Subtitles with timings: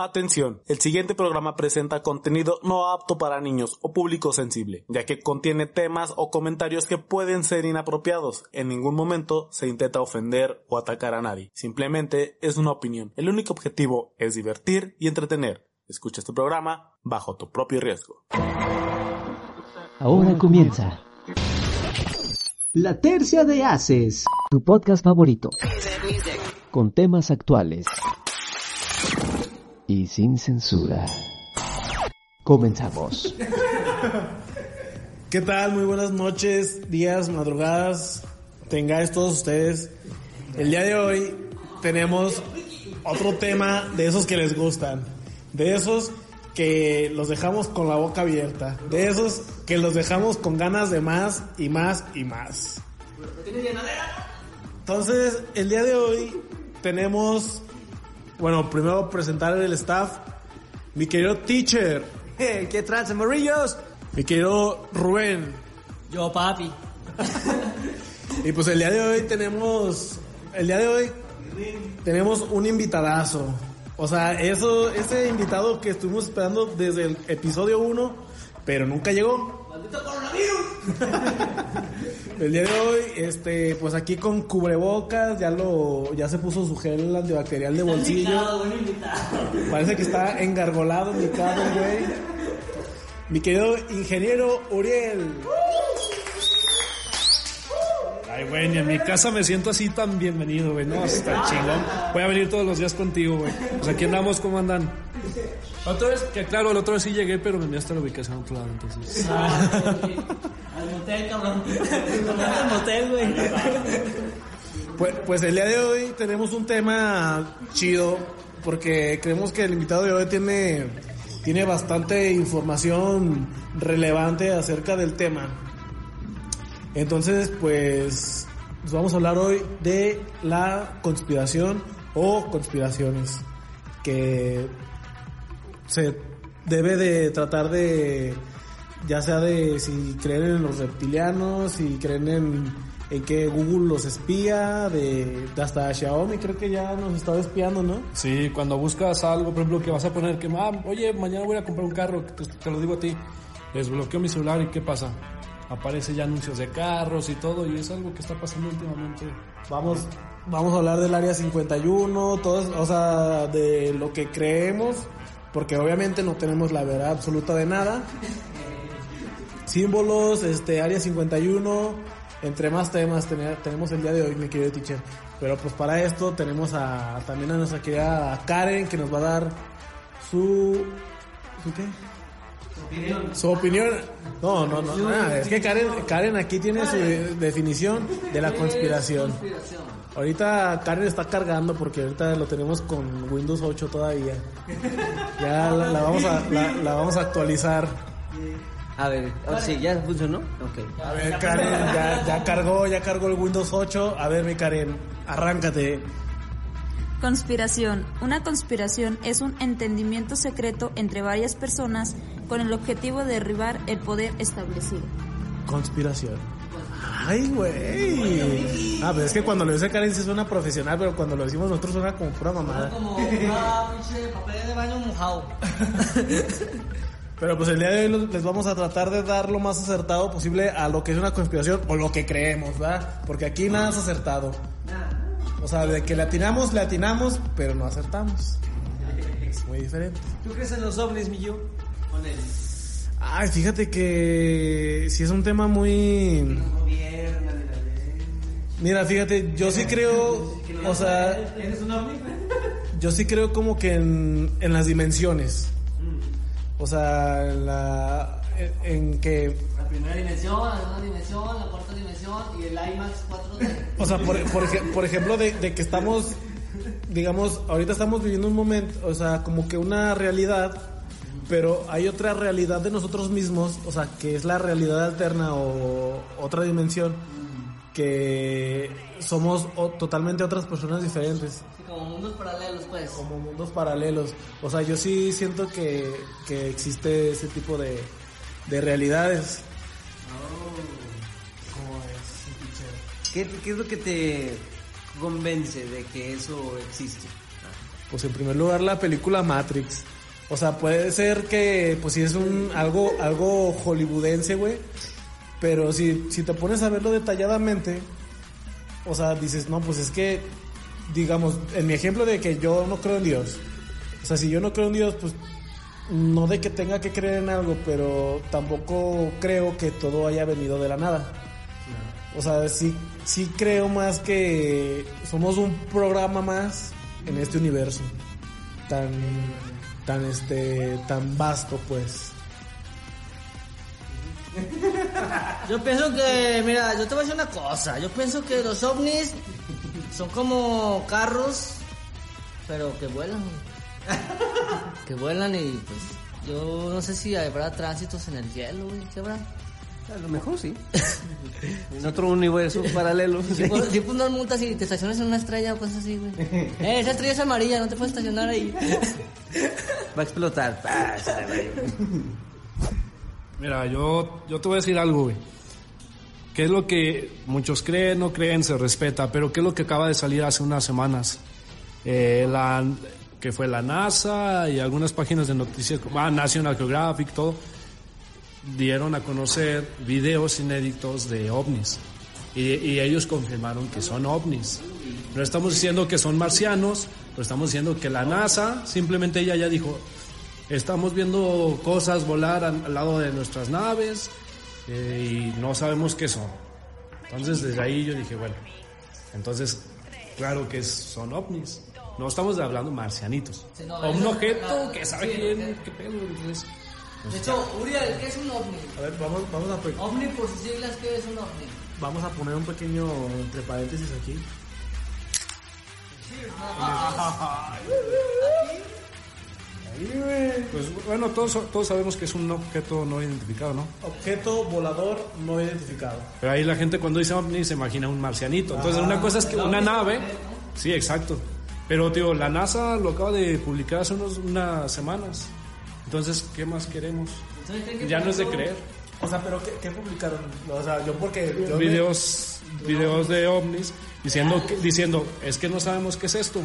[0.00, 5.18] Atención, el siguiente programa presenta contenido no apto para niños o público sensible, ya que
[5.18, 8.44] contiene temas o comentarios que pueden ser inapropiados.
[8.52, 11.50] En ningún momento se intenta ofender o atacar a nadie.
[11.52, 13.12] Simplemente es una opinión.
[13.16, 15.66] El único objetivo es divertir y entretener.
[15.88, 18.22] Escucha este programa bajo tu propio riesgo.
[19.98, 21.02] Ahora comienza
[22.72, 25.50] La Tercia de Haces, tu podcast favorito,
[26.70, 27.88] con temas actuales
[29.88, 31.06] y sin censura.
[32.44, 33.34] Comenzamos.
[35.30, 35.72] ¿Qué tal?
[35.72, 38.22] Muy buenas noches, días, madrugadas.
[38.68, 39.90] Tengáis todos ustedes.
[40.56, 41.34] El día de hoy
[41.80, 42.42] tenemos
[43.02, 45.04] otro tema de esos que les gustan.
[45.54, 46.12] De esos
[46.54, 48.78] que los dejamos con la boca abierta.
[48.90, 52.82] De esos que los dejamos con ganas de más y más y más.
[54.80, 56.42] Entonces, el día de hoy
[56.82, 57.62] tenemos
[58.38, 60.18] bueno, primero presentar el staff.
[60.94, 62.04] Mi querido teacher.
[62.38, 63.76] ¿Qué trance, morrillos?
[64.14, 65.52] Mi querido Rubén.
[66.10, 66.72] Yo, papi.
[68.44, 70.18] y pues el día de hoy tenemos.
[70.54, 71.10] El día de hoy
[72.04, 73.54] tenemos un invitadazo.
[73.96, 78.14] O sea, eso, ese invitado que estuvimos esperando desde el episodio 1,
[78.64, 79.57] pero nunca llegó.
[79.78, 80.66] ¡Maldito coronavirus!
[82.40, 86.76] El día de hoy, este, pues aquí con cubrebocas, ya lo, ya se puso su
[86.76, 88.64] gel antibacterial de bolsillo.
[89.70, 92.04] Parece que está engargolado, mi güey.
[93.28, 95.32] Mi querido ingeniero Uriel.
[98.30, 100.86] Ay, güey, ni en mi casa me siento así tan bienvenido, güey.
[100.86, 101.84] No, está chingón.
[102.12, 103.52] Voy a venir todos los días contigo, güey.
[103.78, 105.07] Pues aquí andamos, ¿cómo andan?
[105.84, 108.40] Otra vez, que claro, el otro vez sí llegué, pero me enviaste la ubicación a
[108.40, 109.26] otro lado, entonces.
[109.30, 109.70] Ah,
[110.76, 111.62] al motel, cabrón.
[112.40, 113.34] Al motel, güey.
[114.98, 118.18] Pues, pues el día de hoy tenemos un tema chido,
[118.64, 120.86] porque creemos que el invitado de hoy tiene,
[121.44, 123.46] tiene bastante información
[123.78, 125.48] relevante acerca del tema.
[126.94, 128.46] Entonces, pues,
[128.90, 131.82] vamos a hablar hoy de la conspiración
[132.14, 133.40] o conspiraciones
[134.02, 134.66] que
[135.88, 136.14] se
[136.66, 138.34] debe de tratar de,
[139.08, 142.74] ya sea de si creen en los reptilianos, si creen en,
[143.10, 148.00] en que Google los espía, de, hasta Xiaomi creo que ya nos está espiando, ¿no?
[148.12, 151.56] Sí, cuando buscas algo, por ejemplo, que vas a poner que, ah, oye, mañana voy
[151.56, 153.16] a comprar un carro, te, te lo digo a ti,
[153.72, 155.10] desbloqueo mi celular y ¿qué pasa?
[155.70, 159.26] Aparece ya anuncios de carros y todo, y es algo que está pasando últimamente.
[159.70, 160.06] Vamos,
[160.46, 165.06] vamos a hablar del área 51, todo, o sea, de lo que creemos
[165.58, 168.04] porque obviamente no tenemos la verdad absoluta de nada.
[169.64, 171.94] Símbolos, este, Área 51,
[172.42, 175.00] entre más temas tenemos el día de hoy, mi querido teacher.
[175.40, 179.20] Pero pues para esto tenemos a, también a nuestra querida Karen que nos va a
[179.20, 179.48] dar
[180.30, 180.80] su...
[181.64, 181.82] ¿Su qué?
[182.78, 183.30] Su opinión.
[183.34, 183.88] Su opinión.
[184.42, 185.32] No, no, no.
[185.32, 186.96] Es que Karen, Karen aquí tiene su
[187.38, 189.32] definición de la conspiración.
[190.14, 194.34] Ahorita Karen está cargando porque ahorita lo tenemos con Windows 8 todavía.
[195.40, 196.42] Ya la, vamos, a,
[196.82, 197.88] la, vamos a actualizar.
[198.96, 200.38] A ver, sí, ¿ya funcionó?
[200.38, 201.04] Ok.
[201.04, 204.16] A ver, Karen, ya, ya cargó, ya cargó el Windows 8.
[204.18, 204.96] A ver, mi Karen,
[205.26, 206.00] arráncate.
[207.20, 208.04] Conspiración.
[208.20, 212.14] Una conspiración es un entendimiento secreto entre varias personas
[212.48, 215.02] con el objetivo de derribar el poder establecido.
[215.66, 216.36] Conspiración.
[217.26, 219.00] Ay, güey.
[219.02, 221.68] Ah, pero es que cuando lo dice Karen sí suena profesional, pero cuando lo decimos
[221.68, 222.90] nosotros suena como pura mamada.
[222.90, 225.44] Como papel de baño mojado.
[227.40, 230.30] Pero pues el día de hoy les vamos a tratar de dar lo más acertado
[230.30, 233.20] posible a lo que es una conspiración o lo que creemos, ¿verdad?
[233.26, 234.50] Porque aquí nada es acertado.
[235.62, 238.58] O sea, de que le atinamos, le atinamos, pero no acertamos.
[239.42, 240.18] Es muy diferente.
[240.42, 241.58] ¿Tú crees en los ovnis, mi yo?
[243.20, 246.58] Ay, fíjate que si es un tema muy...
[248.80, 250.54] Mira, fíjate, yo sí creo,
[250.86, 251.36] o sea,
[253.00, 255.70] yo sí creo como que en, en las dimensiones.
[256.78, 258.40] O sea, en, la,
[258.84, 259.56] en que...
[259.76, 263.76] La primera dimensión, la segunda dimensión, la cuarta dimensión y el IMAX 4D.
[263.98, 266.36] O sea, por, por, por ejemplo, de, de, que estamos,
[267.08, 270.80] digamos, ahorita estamos viviendo un momento, o sea, como que una realidad,
[271.48, 276.20] pero hay otra realidad de nosotros mismos, o sea, que es la realidad alterna o
[276.38, 277.14] otra dimensión
[277.94, 279.66] que somos
[279.98, 281.62] totalmente otras personas diferentes.
[281.86, 283.10] como mundos paralelos, pues.
[283.10, 284.34] Como mundos paralelos.
[284.62, 286.08] O sea, yo sí siento que,
[286.46, 288.00] que existe ese tipo de,
[288.66, 289.62] de realidades.
[290.30, 290.68] Oh.
[291.74, 293.32] ¿Cómo es?
[293.32, 294.56] ¿Qué, ¿Qué es lo que te
[295.20, 297.26] convence de que eso existe?
[298.12, 300.04] Pues en primer lugar la película Matrix.
[300.50, 304.76] O sea, puede ser que, pues sí es un algo, algo hollywoodense, güey.
[305.60, 308.00] Pero si, si te pones a verlo detalladamente,
[309.04, 310.40] o sea, dices, no, pues es que,
[311.14, 313.56] digamos, en mi ejemplo de que yo no creo en Dios.
[314.22, 315.34] O sea, si yo no creo en Dios, pues
[316.10, 320.80] no de que tenga que creer en algo, pero tampoco creo que todo haya venido
[320.80, 321.30] de la nada.
[322.36, 326.92] O sea, sí, sí creo más que somos un programa más
[327.26, 328.00] en este universo
[328.88, 329.08] tan,
[330.08, 332.32] tan este, tan vasto, pues.
[335.68, 337.98] Yo pienso que, mira, yo te voy a decir una cosa.
[337.98, 339.34] Yo pienso que los ovnis
[340.16, 341.74] son como carros,
[342.66, 343.44] pero que vuelan.
[345.06, 346.00] que vuelan y pues
[346.46, 349.00] yo no sé si habrá tránsitos en el hielo, güey.
[349.12, 349.36] ¿Qué habrá?
[350.14, 350.74] A lo mejor sí.
[351.96, 353.42] en otro universo paralelo.
[353.42, 356.32] Si si unas multas y te estacionas en una estrella o cosas así, güey.
[356.80, 358.72] Eh, esa estrella es amarilla, no te puedes estacionar ahí.
[360.16, 360.80] Va a explotar.
[360.84, 361.16] Ah,
[363.60, 365.36] Mira, yo, yo te voy a decir algo, güey.
[366.54, 369.30] ¿Qué es lo que muchos creen, no creen, se respeta?
[369.30, 371.38] Pero ¿qué es lo que acaba de salir hace unas semanas?
[372.04, 372.84] Eh, la,
[373.40, 377.54] que fue la NASA y algunas páginas de noticias, como ah, National Geographic, todo,
[378.76, 381.98] dieron a conocer videos inéditos de ovnis.
[382.54, 384.80] Y, y ellos confirmaron que son ovnis.
[385.34, 389.68] No estamos diciendo que son marcianos, pero estamos diciendo que la NASA, simplemente ella ya
[389.68, 389.98] dijo,
[390.68, 394.30] estamos viendo cosas volar al, al lado de nuestras naves
[394.88, 396.46] eh, y no sabemos qué son.
[397.24, 398.54] Entonces desde ahí yo dije, bueno,
[399.34, 399.82] entonces
[400.36, 401.82] claro que son ovnis.
[402.18, 403.64] No estamos hablando marcianitos.
[403.74, 406.10] Sí, no, o un objeto claro, que sabe sí, quién, qué pedo.
[406.10, 406.66] entonces,
[407.32, 408.78] De hecho, Uriel, ¿qué es un ovni?
[408.96, 411.66] A ver, vamos, vamos, a, pe- Ovni por sus siglas, ¿qué es un ovni?
[412.00, 413.06] vamos a poner un pequeño
[413.40, 414.38] entre paréntesis aquí.
[420.70, 423.84] Pues bueno, todos, todos sabemos que es un objeto no identificado, ¿no?
[424.06, 426.18] Objeto volador no identificado.
[426.40, 428.76] Pero ahí la gente cuando dice ovni se imagina un marcianito.
[428.76, 430.20] Entonces una cosa es que una nave,
[430.76, 431.36] sí, exacto.
[431.88, 435.46] Pero tío, la NASA lo acaba de publicar hace unos, unas semanas.
[436.08, 437.28] Entonces, ¿qué más queremos?
[437.60, 438.74] Entonces, ¿creen que Ya no es de creer.
[439.20, 440.38] O sea, pero ¿qué, qué publicaron?
[440.72, 441.54] O sea, yo porque...
[441.68, 443.92] Yo me- Videos, videos de ovnis
[444.24, 446.60] diciendo que, diciendo es que no sabemos qué es esto.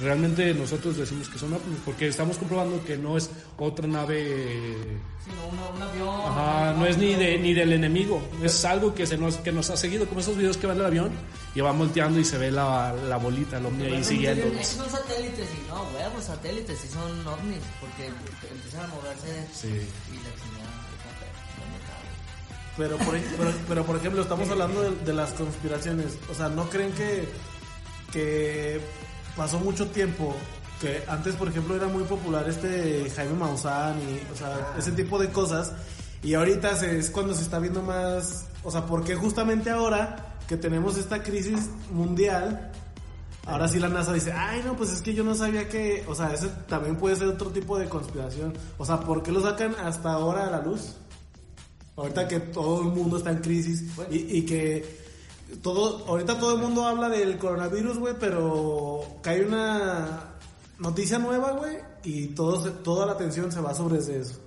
[0.00, 4.76] Realmente nosotros decimos que son ovnis porque estamos comprobando que no es otra nave
[5.24, 6.20] Sí, no, una- un avión.
[6.32, 9.70] Ajá, no es ni de ni del enemigo, es algo que se nos que nos
[9.70, 11.10] ha seguido, como esos videos que van del avión
[11.54, 14.66] y van volteando y se ve la, la bolita, el ovni ahí Esos siguiéndonos.
[14.66, 18.06] son satélites y no, huevos, satélites y son ovnis porque
[18.52, 19.68] empiezan a moverse Sí.
[19.68, 20.76] y la chingada.
[21.56, 22.76] no me cago.
[22.76, 26.18] Pero por, pero, pero, por ejemplo, estamos hablando de, de las conspiraciones.
[26.30, 27.26] O sea, ¿no creen que,
[28.12, 28.80] que
[29.36, 30.34] pasó mucho tiempo?
[30.80, 35.18] Que antes, por ejemplo, era muy popular este Jaime Maussan y, o sea, ese tipo
[35.18, 35.72] de cosas.
[36.22, 38.46] Y ahorita se- es cuando se está viendo más.
[38.62, 42.72] O sea, porque justamente ahora que tenemos esta crisis mundial,
[43.46, 46.04] ahora sí la NASA dice, ay, no, pues es que yo no sabía que.
[46.08, 48.52] O sea, ese también puede ser otro tipo de conspiración.
[48.76, 50.94] O sea, ¿por qué lo sacan hasta ahora a la luz?
[51.96, 55.05] Ahorita que todo el mundo está en crisis y, y que
[55.62, 60.34] todo, ahorita todo el mundo habla del coronavirus, güey, pero cae una
[60.78, 64.40] noticia nueva, güey, y todo, se- toda la atención se va sobre eso.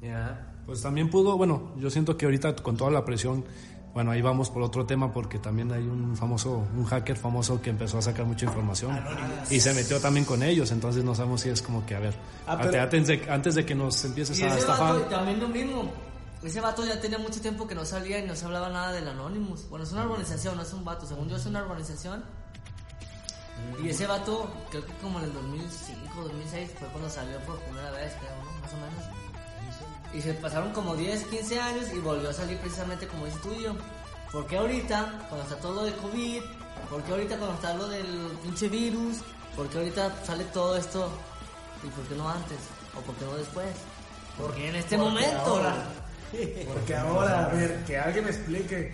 [0.00, 0.44] Ya.
[0.66, 3.44] Pues también pudo, bueno, yo siento que ahorita con toda la presión,
[3.94, 7.70] bueno, ahí vamos por otro tema porque también hay un famoso, un hacker famoso que
[7.70, 8.96] empezó a sacar mucha información
[9.50, 12.14] y se metió también con ellos, entonces no sabemos si es como que, a ver,
[12.46, 15.08] Ah, pero- antes, de, antes de que nos empieces Y a estafar.
[15.08, 15.90] también lo mismo.
[16.42, 19.08] Ese vato ya tenía mucho tiempo que no salía y no se hablaba nada del
[19.08, 19.68] Anonymous.
[19.68, 21.06] Bueno, es una organización, no es un vato.
[21.06, 22.24] Según yo es una organización.
[23.82, 27.90] Y ese vato, creo que como en el 2005, 2006 fue cuando salió por primera
[27.90, 28.60] vez, creo, ¿no?
[28.60, 30.14] Más o menos.
[30.14, 33.74] Y se pasaron como 10, 15 años y volvió a salir precisamente como dice tuyo.
[34.32, 36.42] ¿Por qué ahorita, cuando está todo lo de COVID?
[36.88, 38.06] ¿Por qué ahorita cuando está lo del
[38.42, 39.18] pinche virus?
[39.56, 41.10] ¿Por qué ahorita sale todo esto?
[41.82, 42.58] ¿Y por qué no antes?
[42.96, 43.74] ¿O por qué no después?
[44.38, 45.40] Porque en este momento.
[45.40, 45.74] ahora.
[46.72, 48.92] Porque ahora, a ver, que alguien me explique.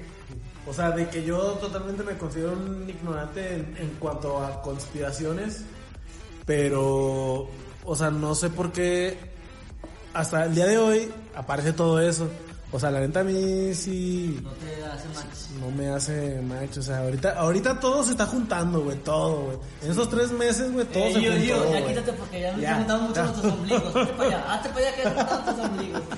[0.67, 5.63] O sea, de que yo totalmente me considero un ignorante en, en cuanto a conspiraciones,
[6.47, 7.49] pero,
[7.85, 9.19] o sea, no sé por qué
[10.15, 12.29] hasta el día de hoy aparece todo eso.
[12.77, 15.61] O sea, la neta a mí sí No te hace match.
[15.61, 16.79] no me hace match.
[16.79, 19.57] O sea, ahorita, ahorita todo se está juntando, güey, todo, güey.
[19.85, 21.87] En esos tres meses, güey, todo Eh, se yo, juntó, yo, ya güey.
[21.87, 23.23] quítate porque ya nos Ya, juntamos mucho ya.
[23.27, 23.85] nuestros ombligos.
[23.95, 26.03] Hazte para allá, hazte para allá que tus ombligos.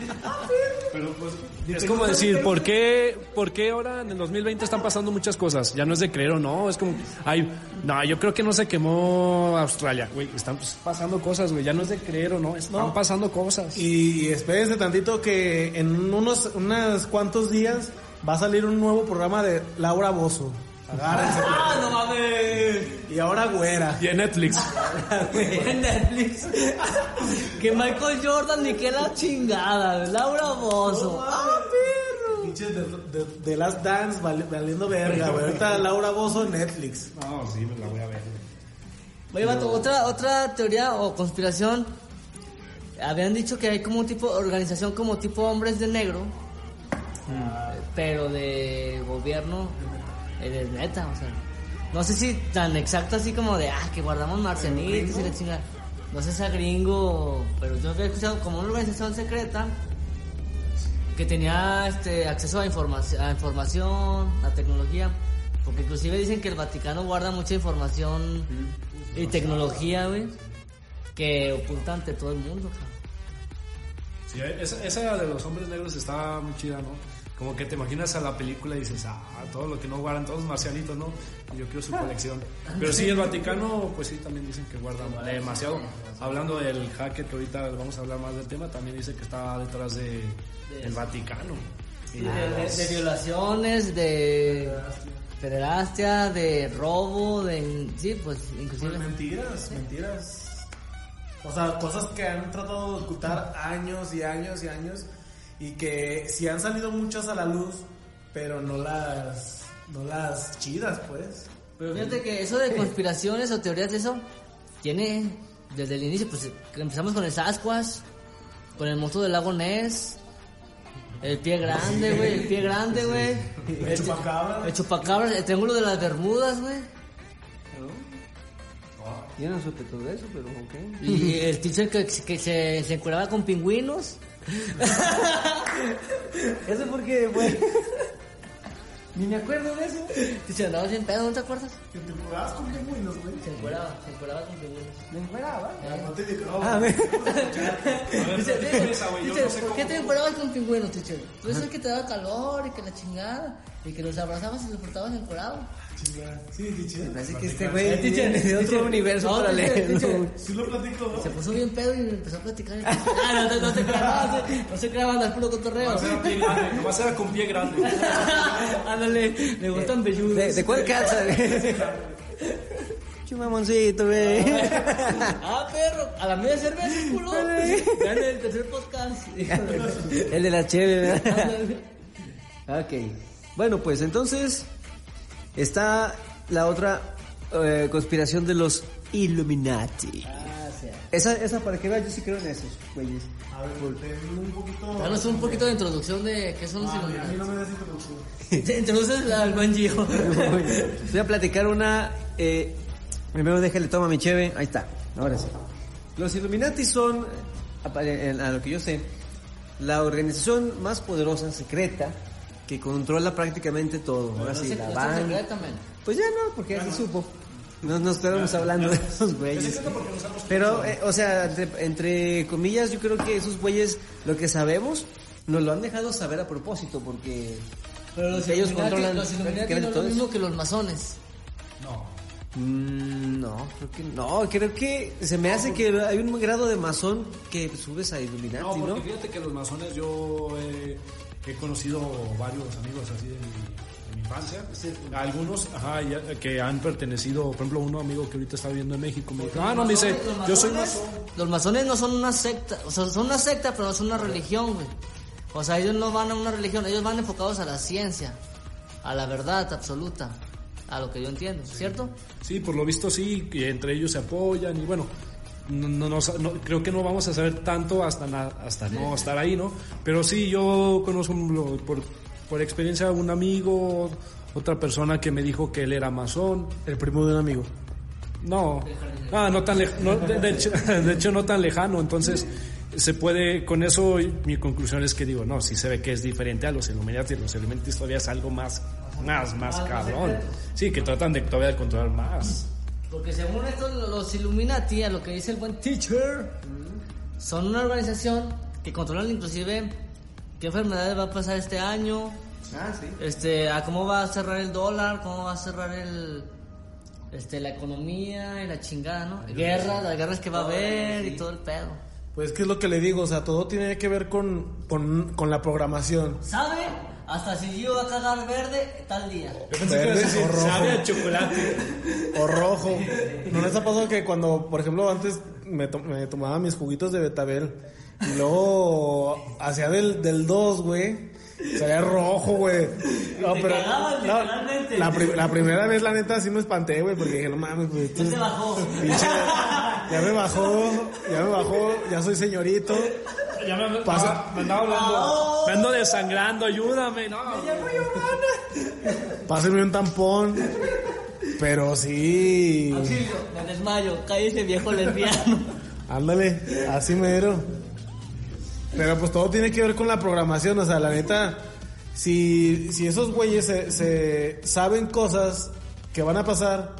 [1.68, 5.74] Es como decir, ¿por qué, ¿por qué ahora en el 2020 están pasando muchas cosas?
[5.74, 6.94] Ya no es de creer o no, es como,
[7.24, 7.50] ay,
[7.82, 11.72] no, yo creo que no se quemó Australia, güey, están pues, pasando cosas, güey, ya
[11.72, 12.94] no es de creer o no, están No.
[12.94, 13.76] pasando cosas.
[13.76, 16.08] Y, y espérense tantito que en
[16.54, 17.90] unos, unos cuantos días
[18.28, 20.50] va a salir un nuevo programa de Laura Bozo.
[20.92, 21.40] Agárrense.
[21.48, 22.86] ¡Ah, no mames!
[23.10, 23.98] y ahora güera.
[24.00, 24.56] Y en Netflix.
[25.34, 26.46] En Netflix.
[27.60, 30.06] que Michael Jordan ni que la chingada.
[30.06, 31.24] Laura Bozo.
[31.26, 32.42] ¡Ah, perro!
[32.42, 32.82] Pinches de,
[33.18, 35.44] de, de Last Dance vali- valiendo verga, güey.
[35.46, 37.10] Ahorita Laura Bozo en Netflix.
[37.20, 38.20] No, sí, me la voy a ver.
[39.34, 41.84] Oye, vato, otra, otra teoría o conspiración.
[43.02, 46.22] Habían dicho que hay como un tipo organización como tipo hombres de negro.
[47.94, 49.68] Pero de gobierno.
[50.42, 51.28] eh, de neta, o sea.
[51.92, 55.60] No sé si tan exacto así como de, ah, que guardamos marcianitos y la chingada.
[56.12, 59.66] No sé si es gringo, pero yo había escuchado como una organización secreta
[61.16, 65.10] que tenía este acceso a, información a información, a tecnología.
[65.64, 68.44] Porque inclusive dicen que el Vaticano guarda mucha información
[69.16, 70.28] y tecnología, güey,
[71.16, 72.70] que oculta ante todo el mundo.
[74.32, 76.90] Sí, esa, esa de los hombres negros está muy chida, ¿no?
[77.38, 79.20] Como que te imaginas a la película y dices, ah,
[79.52, 81.12] todo lo que no guardan, todos marcianitos, ¿no?
[81.54, 82.42] Y Yo quiero su colección.
[82.80, 85.78] Pero sí, el Vaticano, pues sí, también dicen que guardan demasiado.
[86.18, 89.58] Hablando del hacker, que ahorita vamos a hablar más del tema, también dice que está
[89.58, 90.22] detrás de,
[90.82, 91.54] del Vaticano.
[92.14, 94.72] De, de- de violaciones, de
[95.42, 97.90] pederastia, de robo, de...
[97.98, 98.92] Sí, pues inclusive...
[98.96, 100.42] Pues mentiras, mentiras.
[101.48, 105.06] O sea, cosas que han tratado de ocultar años y años y años.
[105.58, 107.76] Y que sí han salido muchas a la luz,
[108.34, 109.62] pero no las,
[109.92, 111.46] no las chidas, pues.
[111.78, 114.16] Pero fíjate que eso de conspiraciones o teorías de eso
[114.82, 115.30] tiene
[115.74, 117.98] desde el inicio, pues empezamos con el Sasquatch,
[118.78, 120.18] con el monstruo del lago Ness,
[121.22, 123.36] el pie grande, güey, el pie grande, güey.
[123.90, 124.66] El chupacabras.
[124.66, 126.76] El chupacabras, el triángulo de las Bermudas, güey.
[129.38, 131.02] Yo no supe todo eso, pero ok.
[131.02, 134.16] Y el teacher que, que se, se encueraba con pingüinos.
[136.68, 137.56] Eso porque, güey.
[139.16, 140.06] Ni me acuerdo de eso.
[140.46, 141.72] Teacher andaba sin pedo, ¿no te acuerdas?
[141.90, 143.34] Que te jugabas con pingüinos, güey.
[143.42, 144.94] Se encueraba, se encueraba con pingüinos.
[145.10, 145.72] Me encueraba.
[146.04, 146.94] No te digo, A ver.
[148.36, 151.18] Dice, dice, ¿por qué te encuerabas con pingüinos, teacher?
[151.40, 153.58] Tú eres el que te daba calor y que la chingada.
[153.86, 155.60] Y que los abrazabas y los portabas encuerados.
[156.56, 156.98] Sí, dicho.
[157.12, 158.82] Parece que este güey Eh, teacher, viene de otro teacher.
[158.86, 160.28] universo No, teacher, teacher.
[160.36, 161.22] Sí lo platico, ¿no?
[161.22, 162.78] Se puso bien pedo y me empezó a platicar.
[162.84, 165.96] Ah, no, no, no te creas, no, se- no se creaba andar puro cotorreo.
[166.76, 167.82] Nomás era con pie grande.
[168.86, 170.36] Ándale, le gustan velludos.
[170.36, 171.16] ¿De, de cuál calza?
[173.28, 174.44] Chumamoncito, güey.
[175.42, 177.32] Ah, perro, a la media cerveza, culo.
[177.38, 179.26] En el tercer podcast.
[179.36, 182.80] El de la cheve, ¿verdad?
[182.80, 182.92] Ok.
[183.56, 184.64] Bueno, pues entonces
[185.56, 186.14] está
[186.50, 187.00] la otra
[187.52, 190.24] eh, conspiración de los Illuminati.
[190.26, 190.88] Ah, sí.
[191.12, 193.22] Esa, esa para que veas, yo sí creo en esos, güeyes.
[193.54, 193.70] A ver,
[194.00, 194.94] ten un poquito.
[194.98, 197.36] Danos un poquito de introducción de qué son los Ah, a mí Illuminati.
[197.38, 198.64] no me das introducción.
[198.64, 199.94] Te introduces al buen Gio.
[201.12, 202.12] Voy a platicar una.
[202.36, 202.74] Eh,
[203.32, 204.52] primero déjale toma mi cheve.
[204.56, 204.86] Ahí está.
[205.16, 205.46] Ahora sí.
[206.18, 207.26] Los Illuminati son,
[207.84, 209.00] a, a lo que yo sé,
[209.80, 212.10] la organización más poderosa, secreta,
[212.66, 214.36] que controla prácticamente todo.
[214.38, 215.58] Ahora sí, la banca.
[216.04, 217.24] Pues ya no, porque ya se supo.
[217.82, 219.80] No nos estábamos hablando de esos güeyes.
[220.48, 225.04] Pero, eh, o sea, entre, entre comillas, yo creo que esos güeyes, lo que sabemos,
[225.46, 227.56] nos lo han dejado saber a propósito, porque
[228.16, 230.14] Pero los ellos controlan los prácticamente no es todo lo eso.
[230.16, 231.16] mismo que los masones.
[232.56, 236.76] Mm, no, creo que no, creo que se me hace que hay un grado de
[236.76, 239.02] masón que subes a No, Illuminati, porque ¿no?
[239.02, 240.96] fíjate que los masones yo eh,
[241.52, 242.00] he conocido
[242.38, 243.46] varios amigos así de mi,
[244.10, 244.64] de mi infancia.
[245.14, 249.00] Algunos, ajá, ya- que han pertenecido, por ejemplo, uno amigo que ahorita está viviendo en
[249.00, 250.16] México me dijo, ah, no, me dice,
[250.48, 251.02] yo soy masón.
[251.36, 254.18] Los masones no son una secta, o sea, son una secta, pero no son una
[254.18, 254.86] religión, güey.
[255.54, 258.34] O sea, ellos no van a una religión, ellos van enfocados a la ciencia,
[259.04, 260.30] a la verdad absoluta,
[260.88, 262.08] a lo que yo entiendo, ¿cierto?
[262.42, 265.06] Sí, por lo visto sí, y entre ellos se apoyan y bueno,
[265.68, 269.36] no, no- no creo que no vamos a saber tanto hasta, na- hasta no estar
[269.38, 269.72] ahí, ¿no?
[270.04, 271.34] Pero sí, yo conozco
[271.86, 272.02] por,
[272.48, 274.10] por experiencia un amigo,
[274.54, 276.66] otra persona que me dijo que él era masón.
[276.86, 277.62] El primo de un amigo.
[278.44, 278.80] No,
[279.32, 282.46] ah, no tan lejano, de, de hecho, de hecho no tan lejano, entonces
[282.94, 286.22] se puede, con eso mi conclusión es que digo, no, si se ve que es
[286.22, 288.82] diferente a los Illuminati, los Illuminati todavía es algo más,
[289.24, 290.36] más, más cabrón.
[290.74, 292.68] Sí, que tratan de todavía de controlar más.
[293.10, 296.50] Porque según esto, los Illuminati, a lo que dice el buen teacher,
[297.38, 299.90] son una organización que controlan inclusive
[300.60, 302.30] qué enfermedades va a pasar este año,
[302.74, 303.06] Ah, sí.
[303.20, 306.44] este, a cómo va a cerrar el dólar, cómo va a cerrar el,
[307.32, 309.44] este, la economía y la chingada, ¿no?
[309.54, 311.86] Guerras, las guerras que va a haber y todo el pedo.
[312.34, 315.32] Pues que es lo que le digo, o sea, todo tiene que ver con, con,
[315.34, 316.38] con la programación.
[316.42, 316.82] ¿Sabe?
[317.28, 319.52] Hasta si yo va a cagar verde tal día.
[319.52, 320.60] Yo pensé que iba a decir, rojo.
[320.68, 321.76] sabe a chocolate.
[322.40, 322.98] O rojo.
[323.50, 327.10] ¿No les ha pasado que cuando, por ejemplo, antes me, to- me tomaba mis juguitos
[327.12, 327.74] de betabel
[328.20, 331.34] y luego hacía del, del 2, güey?
[331.78, 332.86] Salía rojo, güey.
[333.40, 333.74] No, Te pero.
[333.74, 334.98] cagabas, no, literalmente.
[334.98, 337.88] la, pri- la primera vez, la neta, sí me espanté, güey, porque dije, no mames,
[337.90, 338.12] güey.
[338.14, 338.76] Ya te bajó.
[339.02, 339.26] pinche-
[340.10, 340.90] ya me bajó,
[341.32, 342.94] ya me bajó, ya soy señorito.
[343.66, 344.46] Ya me, Pasa.
[344.54, 345.64] me andaba hablando.
[345.66, 347.28] Me ando desangrando, ayúdame.
[347.28, 347.38] No,
[349.48, 350.56] Pásenme un tampón.
[351.60, 352.92] Pero sí.
[352.94, 355.58] Auxilio, me desmayo, cállese viejo lesbiano.
[356.08, 357.56] Ándale, así mero.
[358.96, 361.58] Pero pues todo tiene que ver con la programación, o sea, la neta,
[362.14, 365.70] si, si esos güeyes se, se saben cosas
[366.14, 366.96] que van a pasar,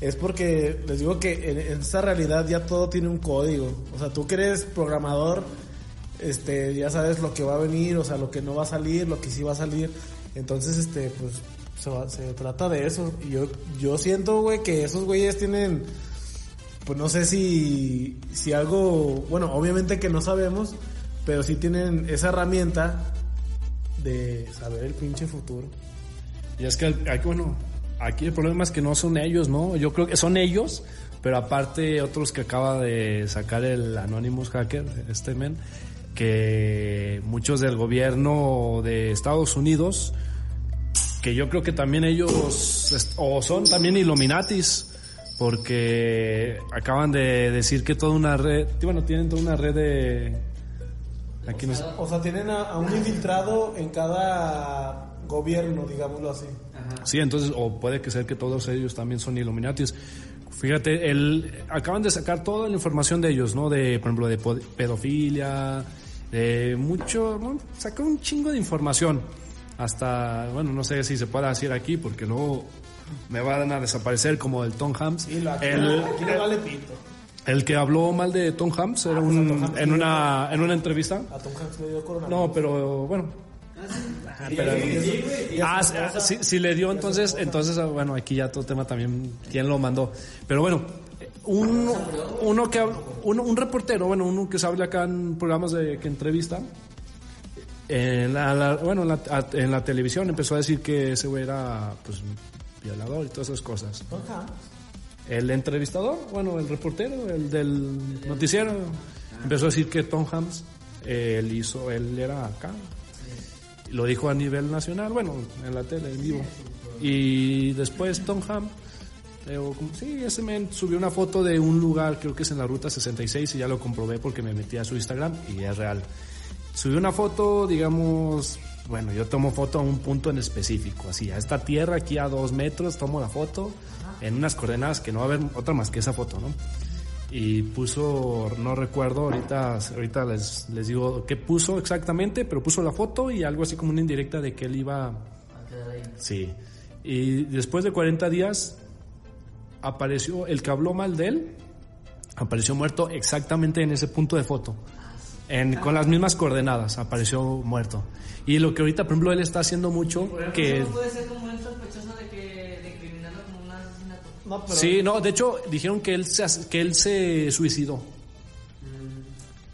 [0.00, 3.72] es porque les digo que en, en esta realidad ya todo tiene un código.
[3.94, 5.44] O sea, tú que eres programador,
[6.20, 8.66] este, ya sabes lo que va a venir, o sea, lo que no va a
[8.66, 9.90] salir, lo que sí va a salir.
[10.34, 11.34] Entonces, este, pues,
[11.78, 13.12] se, va- se trata de eso.
[13.26, 13.46] Y yo,
[13.80, 15.84] yo siento, güey, que esos güeyes tienen
[16.84, 20.76] pues no sé si, si algo, bueno, obviamente que no sabemos,
[21.24, 23.12] pero sí tienen esa herramienta
[24.04, 25.66] de saber el pinche futuro.
[26.60, 27.56] Y es que, aquí, bueno,
[27.98, 29.74] aquí el problema es que no son ellos, ¿no?
[29.74, 30.84] Yo creo que son ellos,
[31.22, 35.56] pero aparte otros que acaba de sacar el Anonymous Hacker, este men,
[36.16, 40.12] que muchos del gobierno de Estados Unidos,
[41.22, 44.92] que yo creo que también ellos, o son también Illuminatis,
[45.38, 50.36] porque acaban de decir que toda una red, bueno, tienen toda una red de...
[51.46, 51.84] Aquí no sé.
[51.96, 56.46] O sea, tienen a, a un infiltrado en cada gobierno, digámoslo así.
[57.04, 59.94] Sí, entonces, o puede que ser que todos ellos también son Illuminatis.
[60.50, 63.68] Fíjate, el, acaban de sacar toda la información de ellos, ¿no?
[63.68, 64.38] De, por ejemplo, de
[64.76, 65.84] pedofilia,
[66.30, 69.20] de mucho, bueno, sacó un chingo de información.
[69.78, 72.64] Hasta, bueno, no sé si se puede decir aquí, porque luego
[73.28, 75.28] me van a desaparecer como el Tom Hanks.
[75.28, 76.94] Y lo, aquí, el, aquí no vale pito.
[77.46, 81.22] el que habló mal de Tom Hanks era un, en, una, en una entrevista.
[81.30, 82.40] A Tom Hanks le dio coronavirus.
[82.40, 83.46] No, pero bueno.
[85.62, 88.86] Ah, sí, ah, sí, sí le dio entonces, entonces, ah, bueno, aquí ya todo tema
[88.86, 90.12] también, quién lo mandó.
[90.46, 90.82] Pero bueno,
[91.46, 91.90] un,
[92.42, 92.84] uno que,
[93.24, 96.60] uno, un reportero, bueno, uno que se habla acá en programas de que entrevista,
[97.88, 99.20] en la, la- bueno, en la,
[99.52, 102.22] en la televisión empezó a decir que ese güey era, pues,
[102.82, 104.02] violador y todas esas cosas.
[104.10, 104.52] Tom Hanks.
[105.28, 108.72] El entrevistador, bueno, el reportero, el del noticiero,
[109.42, 110.24] empezó a decir que Tom
[111.04, 112.70] eh, él hizo, él era acá.
[113.90, 115.34] Lo dijo a nivel nacional, bueno,
[115.66, 116.40] en la tele, en vivo.
[117.00, 118.70] Y después Tom Hanks,
[119.48, 122.58] eh, o sí, ese men subió una foto de un lugar, creo que es en
[122.58, 125.76] la ruta 66, y ya lo comprobé porque me metí a su Instagram y es
[125.76, 126.02] real.
[126.74, 131.38] Subió una foto, digamos, bueno, yo tomo foto a un punto en específico, así, a
[131.38, 133.70] esta tierra aquí a dos metros, tomo la foto
[134.20, 136.48] en unas coordenadas que no va a haber otra más que esa foto, ¿no?
[137.30, 142.92] Y puso, no recuerdo, ahorita, ahorita les, les digo qué puso exactamente, pero puso la
[142.92, 145.12] foto y algo así como una indirecta de que él iba...
[146.16, 146.50] Sí.
[147.04, 148.78] Y después de 40 días
[149.86, 151.56] apareció el que habló mal de él,
[152.36, 154.74] apareció muerto exactamente en ese punto de foto.
[155.48, 158.02] En, con las mismas coordenadas, apareció muerto.
[158.46, 160.80] Y lo que ahorita, por ejemplo, él está haciendo mucho, que...
[160.80, 162.36] no puede ser como un sospechoso de que
[162.82, 164.28] de como un asesinato.
[164.44, 168.00] No, pero Sí, no, de hecho dijeron que él se, que él se suicidó.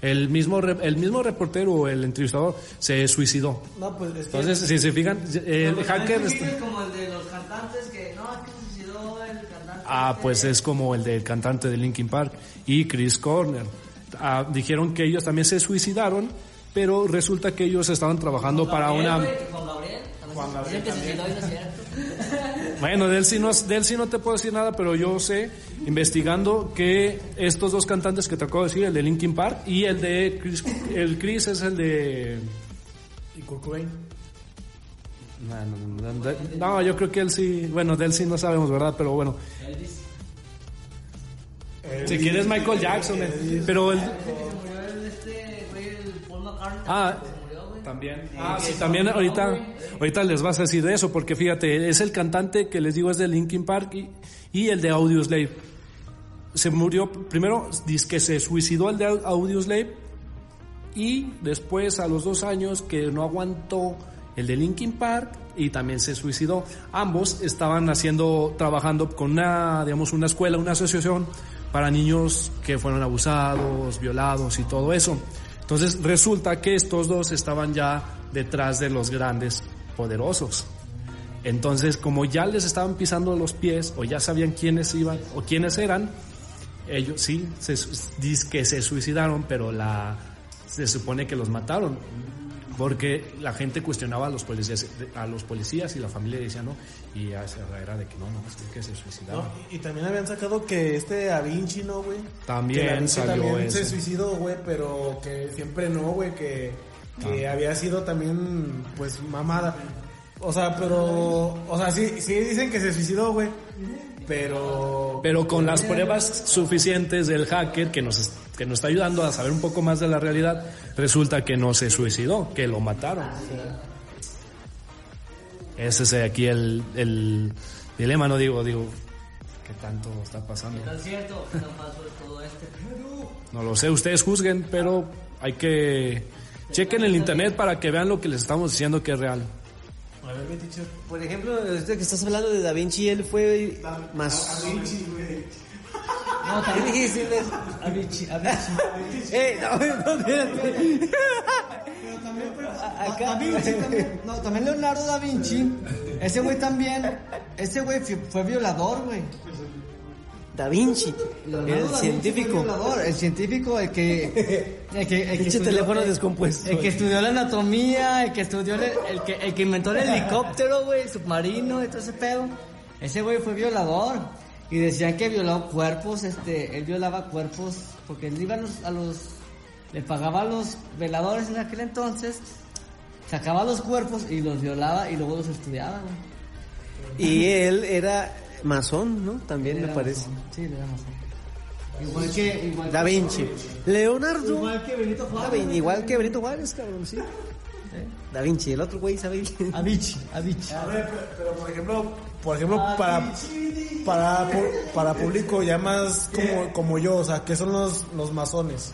[0.02, 3.62] El mismo, el mismo reportero, el entrevistador, se suicidó.
[3.78, 6.22] No, pues es que Entonces, si se fijan, el hacker...
[6.22, 9.81] es como el de los cantantes que no, es que se suicidó el cantante.
[9.94, 12.32] Ah, pues es como el del cantante de Linkin Park
[12.64, 13.64] y Chris Corner.
[14.18, 16.30] Ah, dijeron que ellos también se suicidaron,
[16.72, 19.16] pero resulta que ellos estaban trabajando para Gabriel, una...
[19.52, 20.00] Juan Gabriel.
[20.32, 20.50] Juan.
[22.80, 25.20] Bueno, de él, sí no, de él sí no te puedo decir nada, pero yo
[25.20, 25.50] sé,
[25.86, 29.84] investigando, que estos dos cantantes que te acabo de decir, el de Linkin Park y
[29.84, 32.38] el de Chris, el Chris es el de...
[33.36, 33.88] y Kurt Cobain.
[35.48, 35.56] No,
[36.02, 38.70] no, no, de- no, yo creo que él sí, bueno, de él sí no sabemos,
[38.70, 38.94] ¿verdad?
[38.96, 39.34] Pero bueno,
[42.06, 45.66] si quieres Michael Jackson, eh, pero el, Se murió el este
[46.28, 46.82] Paul McCartney.
[46.86, 47.18] Ah,
[47.84, 48.30] también.
[48.38, 49.58] Ah, sí, también ahorita,
[49.98, 53.10] ahorita les vas a decir de eso, porque fíjate, es el cantante que les digo
[53.10, 54.08] es de Linkin Park y,
[54.52, 55.50] y el de Audioslave.
[56.54, 59.94] Se murió, primero, dice que se suicidó el de Audioslave
[60.94, 63.96] y después a los dos años que no aguantó
[64.36, 66.64] el de Linkin Park y también se suicidó.
[66.92, 71.26] Ambos estaban haciendo, trabajando con una, digamos, una escuela, una asociación
[71.70, 75.18] para niños que fueron abusados, violados y todo eso.
[75.60, 79.62] Entonces resulta que estos dos estaban ya detrás de los grandes
[79.96, 80.64] poderosos.
[81.44, 85.76] Entonces, como ya les estaban pisando los pies o ya sabían quiénes iban o quiénes
[85.78, 86.10] eran,
[86.88, 87.74] ellos sí, se,
[88.48, 90.16] que se suicidaron, pero la,
[90.66, 91.98] se supone que los mataron.
[92.78, 96.74] Porque la gente cuestionaba a los policías, a los policías y la familia decía no,
[97.14, 99.44] y era de que no, no, es que se suicidaron.
[99.44, 102.18] No, y, y también habían sacado que este Da Vinci, ¿no, güey?
[102.46, 106.72] También salió también se suicidó, güey, pero que siempre no, güey, que,
[107.20, 107.52] que Ah.
[107.52, 109.76] había sido también, pues, mamada.
[110.40, 113.48] O sea, pero, o sea, sí, sí dicen que se suicidó, güey,
[114.26, 115.20] pero...
[115.22, 119.50] Pero con las pruebas suficientes del hacker que nos, que nos está ayudando a saber
[119.50, 120.64] un poco más de la realidad,
[120.96, 123.24] resulta que no se suicidó, que lo mataron.
[125.76, 127.52] Ese es aquí el, el
[127.98, 128.86] dilema, no digo, digo,
[129.66, 130.80] ¿qué tanto está pasando?
[130.86, 131.44] ¿No es cierto?
[131.50, 132.68] ¿Qué tan falso es todo este?
[133.50, 135.06] No lo sé, ustedes juzguen, pero
[135.40, 136.22] hay que
[136.70, 139.42] chequen el internet para que vean lo que les estamos diciendo que es real.
[140.22, 140.82] A ver, Beticho.
[141.08, 143.82] Por ejemplo, ahorita que estás hablando de Da Vinci, él fue
[144.14, 144.64] más...
[144.64, 144.80] No,
[146.60, 147.28] ¿Qué también dijiste?
[147.84, 148.74] Avicii, Avicii.
[149.32, 149.84] Eh, no, no,
[150.18, 151.10] espérate.
[152.22, 155.72] Da, Da Vinci también, no, también Leonardo da Vinci,
[156.20, 157.18] ese güey también,
[157.56, 159.20] ese güey fue, violador, güey.
[160.56, 161.14] Da Vinci,
[161.46, 162.50] Leonardo el da Vinci científico.
[162.52, 166.70] fue violador, el científico, el que, el que, el que estudió- teléfono el- descompuesto.
[166.70, 170.08] El que estudió la anatomía, el que estudió, el, el que, el que inventó el
[170.08, 172.46] helicóptero, güey, el submarino y todo ese pedo.
[173.00, 174.16] Ese güey fue violador.
[174.72, 178.90] Y decían que violó cuerpos, este, él violaba cuerpos, porque él iba a los, a
[178.90, 179.16] los,
[179.92, 182.38] le pagaba a los veladores en aquel entonces,
[183.30, 187.28] sacaba los cuerpos y los violaba y luego los estudiaba, güey.
[187.30, 188.32] Y él era
[188.62, 189.32] masón, ¿no?
[189.46, 190.28] También me parece.
[190.28, 190.44] masón.
[190.54, 191.22] Sí, era masón.
[192.00, 193.48] Igual que, igual Da Vinci.
[193.84, 194.54] Leonardo.
[194.56, 195.52] Igual que Benito Da Juárez.
[195.66, 197.18] Vin- igual que Benito Juárez, cabrón, sí.
[198.32, 199.42] Da Vinci, el otro güey, ¿sabe?
[199.74, 200.74] Avicii, Avicii.
[200.74, 203.32] A ver, pero, pero, por ejemplo, por ejemplo, para,
[204.04, 204.50] para,
[204.94, 208.92] para público ya más como, como yo, o sea, ¿qué son los, los masones?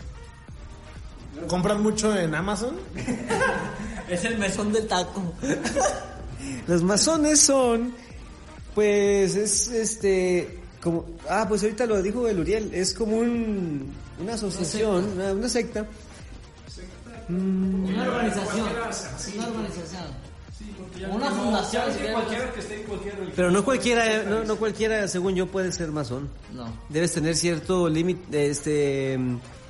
[1.47, 2.75] ¿Compran mucho en Amazon?
[4.09, 5.21] Es el mesón del taco.
[6.65, 7.93] Los masones son,
[8.73, 14.33] pues, es este, como, ah, pues ahorita lo dijo el Uriel, es como un, una
[14.33, 15.85] asociación, una, una secta.
[17.29, 18.67] Una organización.
[19.37, 20.28] Una organización.
[21.07, 21.83] Una fundación.
[21.93, 22.49] si quieres.
[23.35, 26.29] Pero no cualquiera, no, no cualquiera, según yo, puede ser masón.
[26.53, 26.71] No.
[26.89, 29.17] Debes tener cierto límite, este,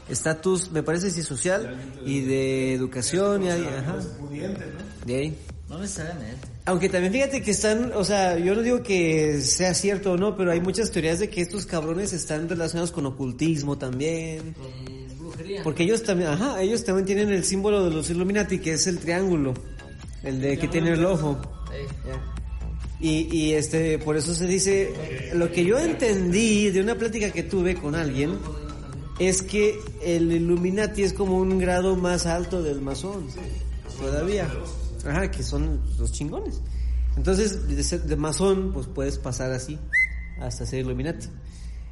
[0.09, 3.97] estatus, me parece, sí, social y de educación y ahí, ajá.
[5.05, 5.37] De ahí.
[5.69, 6.47] No necesariamente.
[6.65, 10.35] Aunque también fíjate que están, o sea, yo no digo que sea cierto o no,
[10.35, 14.53] pero hay muchas teorías de que estos cabrones están relacionados con ocultismo también.
[14.53, 15.63] Con brujería.
[15.63, 18.97] Porque ellos también, ajá, ellos también tienen el símbolo de los Illuminati, que es el
[18.97, 19.53] triángulo.
[20.23, 21.39] El de que tiene el ojo.
[22.99, 27.43] Y, y este, por eso se dice, lo que yo entendí de una plática que
[27.43, 28.38] tuve con alguien,
[29.19, 33.27] es que el Illuminati es como un grado más alto del masón.
[33.99, 34.49] Todavía.
[35.05, 36.62] Ajá, que son los chingones.
[37.17, 39.77] Entonces, de, de masón, pues puedes pasar así,
[40.41, 41.27] hasta ser Illuminati.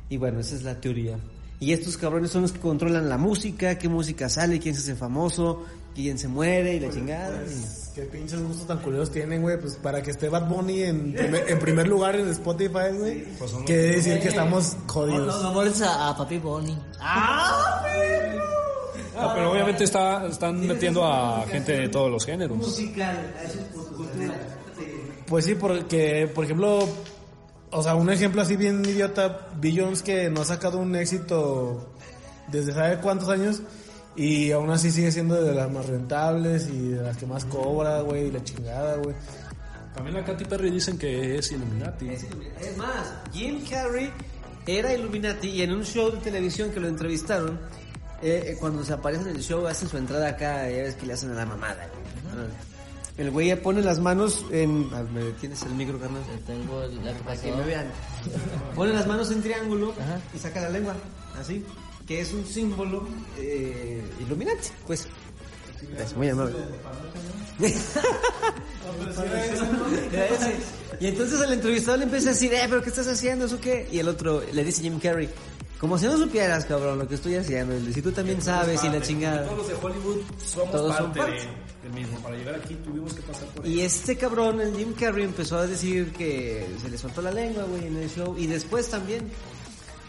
[0.09, 1.19] Y bueno, esa es la teoría.
[1.59, 4.95] Y estos cabrones son los que controlan la música, qué música sale, quién se hace
[4.95, 5.65] famoso,
[6.03, 7.41] quién se muere y la chingada.
[7.43, 11.13] y- Qué pinches gustos tan culeros tienen, güey, pues para que esté Bad Bunny en
[11.13, 13.25] primer, en primer lugar en Spotify, güey.
[13.65, 15.41] Quiere decir que estamos No, no, jodidos.
[15.43, 16.77] no molestes a, a Papi Bonnie.
[19.19, 22.55] Ah, pero obviamente está, están metiendo a gente de todos los géneros.
[22.57, 24.35] Musical, eso es por cultura.
[25.25, 26.87] Pues sí, porque, por ejemplo,
[27.71, 31.89] o sea, un ejemplo así bien idiota, Billions que no ha sacado un éxito
[32.49, 33.61] desde sabe cuántos años
[34.17, 38.01] y aún así sigue siendo de las más rentables y de las que más cobra,
[38.01, 39.15] güey, y la chingada, güey.
[39.95, 42.09] También a Katy Perry dicen que es Illuminati.
[42.09, 44.11] Es más, Jim Carrey
[44.65, 47.59] era Illuminati y en un show de televisión que lo entrevistaron,
[48.21, 51.05] eh, eh, cuando se aparece en el show hacen su entrada acá, ya ves que
[51.05, 51.87] le hacen a la mamada.
[52.33, 52.47] güey.
[53.17, 54.89] El güey ya pone las manos en...
[55.11, 56.21] ¿Me tienes el micro, carnal?
[56.45, 57.87] Tengo el- la Para que me vean.
[58.75, 60.19] Pone las manos en triángulo Ajá.
[60.35, 60.93] y saca la lengua,
[61.39, 61.65] así.
[62.07, 63.05] Que es un símbolo
[63.37, 65.07] eh, Illuminati, pues.
[65.91, 66.55] Gracias, muy amable.
[70.99, 73.45] Y entonces el entrevistador le empieza a decir, eh, pero ¿qué estás haciendo?
[73.45, 73.87] ¿Eso qué?
[73.91, 75.29] Y el otro le dice Jim Carrey,
[75.79, 77.77] como si no supieras, cabrón, lo que estoy haciendo.
[77.77, 79.43] Y si tú también sabes y la chingada.
[79.45, 81.35] Todos los de Hollywood somos Todos son parte parte.
[81.35, 82.19] de- del mismo.
[82.19, 85.67] Para llegar aquí tuvimos que pasar por Y este cabrón, el Jim Carrey, empezó a
[85.67, 88.35] decir que se le soltó la lengua, güey, en el show.
[88.37, 89.29] Y después también.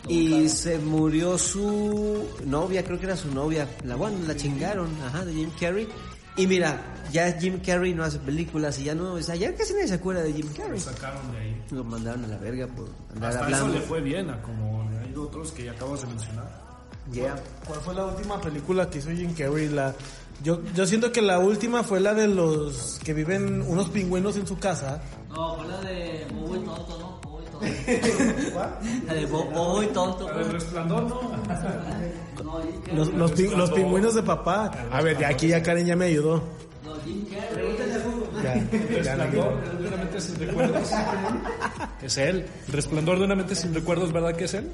[0.09, 3.68] Y se murió su novia, creo que era su novia.
[3.85, 5.88] La bueno, la chingaron, ajá, de Jim Carrey.
[6.37, 6.81] Y mira,
[7.12, 9.94] ya Jim Carrey no hace películas y ya no, o sea, ya casi nadie se
[9.94, 10.79] acuerda de Jim Carrey.
[10.81, 11.62] sacaron de ahí.
[11.71, 13.75] Lo mandaron a la verga por andar Hasta eso hablando.
[13.81, 16.68] le fue bien a como hay otros que ya acabas de mencionar.
[17.12, 17.42] Yeah.
[17.66, 19.68] ¿Cuál fue la última película que hizo Jim Carrey?
[19.68, 19.94] La,
[20.42, 24.47] yo, yo siento que la última fue la de los que viven unos pingüinos en
[24.47, 25.03] su casa.
[25.31, 27.08] No, fue la de Bobo y Tonto, ¿no?
[29.07, 30.31] La de Bo- Bobo y Tonto.
[30.38, 31.33] El resplandor, ¿no?
[32.94, 34.71] Los, los, pin- los pingüinos de papá.
[34.90, 36.42] A ver, ya aquí ya Karen ya me ayudó.
[36.85, 37.77] No, Jim Carrey.
[38.42, 40.90] Ya, ya la Resplandor de una mente sin recuerdos.
[42.03, 42.47] Es él.
[42.68, 44.71] Resplandor de una mente sin recuerdos, ¿verdad que es él?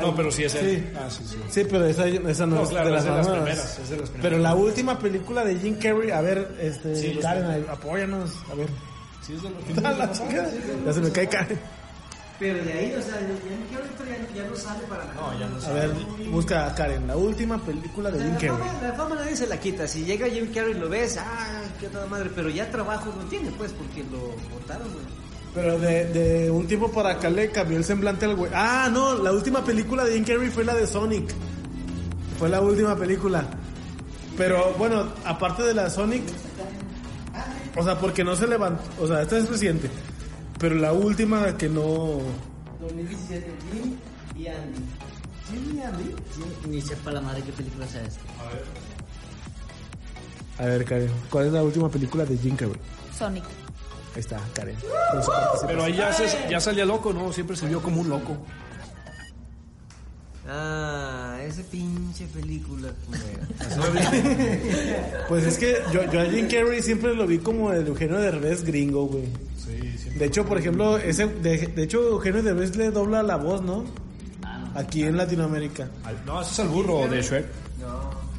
[0.00, 0.78] No, pero sí es él.
[0.80, 0.92] Sí.
[0.96, 1.36] Ah, sí, sí.
[1.50, 3.90] Sí, pero esa, esa no, No, es claro, de es las, de las primeras, es
[3.90, 4.22] de las primeras.
[4.22, 8.68] Pero la última película de Jim Carrey, a ver, este, Sí, Karen, apóyanos, a ver.
[9.24, 10.50] Sí, es de los A la chingada.
[10.86, 11.58] Ya se me cae Karen.
[12.38, 13.58] Pero de ahí, o sea, Jim
[13.96, 15.14] Carrey ya, ya no sale para nada.
[15.14, 15.66] No, ya no sé.
[15.68, 15.90] A ver,
[16.30, 18.58] busca a Karen, la última película de Jim La Carrey.
[18.58, 19.86] fama, la fama nadie se la quita.
[19.86, 22.30] Si llega Jim Carrey lo ves, ah, qué toda madre.
[22.34, 24.18] Pero ya trabajo no tiene, pues, porque lo
[24.52, 25.04] votaron, güey.
[25.54, 28.50] Pero de, de un tiempo para acá le cambió el semblante al güey.
[28.52, 31.32] Ah, no, la última película de Jim Carrey fue la de Sonic.
[32.38, 33.44] Fue la última película.
[34.36, 36.24] Pero bueno, aparte de la Sonic,
[37.76, 39.88] o sea, porque no se levantó, o sea, esta es reciente.
[40.64, 42.20] Pero la última que no...
[42.80, 43.96] 2017, Jim
[44.34, 44.78] y Andy.
[45.50, 46.04] ¿Sí, Andy?
[46.04, 48.22] Jim- Ni sepa la madre qué película sea esta.
[50.58, 52.76] A ver, Karen, ¿cuál es la última película de Jim Carrey?
[53.14, 53.44] Sonic.
[54.14, 54.76] Ahí está, Karen.
[55.66, 57.30] Pero ahí ya, se- ya salía loco, ¿no?
[57.30, 58.34] Siempre se vio como un loco.
[60.48, 62.92] Ah, esa pinche película.
[65.28, 68.62] Pues es que yo, yo a Jim Carrey siempre lo vi como el Eugenio Derbez
[68.62, 69.24] gringo, güey.
[69.56, 70.10] Sí, sí.
[70.10, 73.84] De hecho, por ejemplo, ese, de, de hecho, Eugenio Derbez le dobla la voz, ¿no?
[74.74, 75.88] Aquí en Latinoamérica.
[76.26, 77.46] No, ese es el burro de Shrek.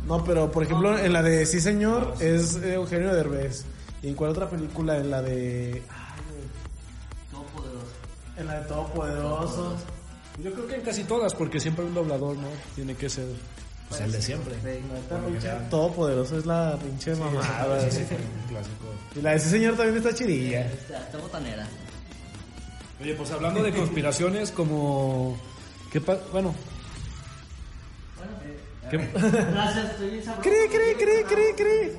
[0.07, 3.65] No, pero por ejemplo, en la de Sí Señor es eh, Eugenio Derbez.
[4.03, 4.97] ¿Y en cuál otra película?
[4.97, 5.81] En la de...
[7.31, 7.87] Todopoderoso.
[8.37, 9.75] En la de Todopoderoso.
[10.43, 12.47] Yo creo que en casi todas, porque siempre un doblador, ¿no?
[12.75, 13.25] Tiene que ser
[13.89, 14.55] pues, el de siempre.
[15.69, 17.89] Todopoderoso es la pinche mamada.
[17.89, 18.01] Sí.
[19.15, 20.65] Y la de Sí Señor también está chidilla.
[20.65, 21.67] Esta, esta botanera.
[23.01, 25.37] Oye, pues hablando de conspiraciones, como...
[25.91, 26.53] ¿Qué pa- Bueno.
[28.89, 30.41] ¿Qué- Gracias, estoy bien sabroso.
[30.49, 31.95] Cree, cree, cree, cree, cree.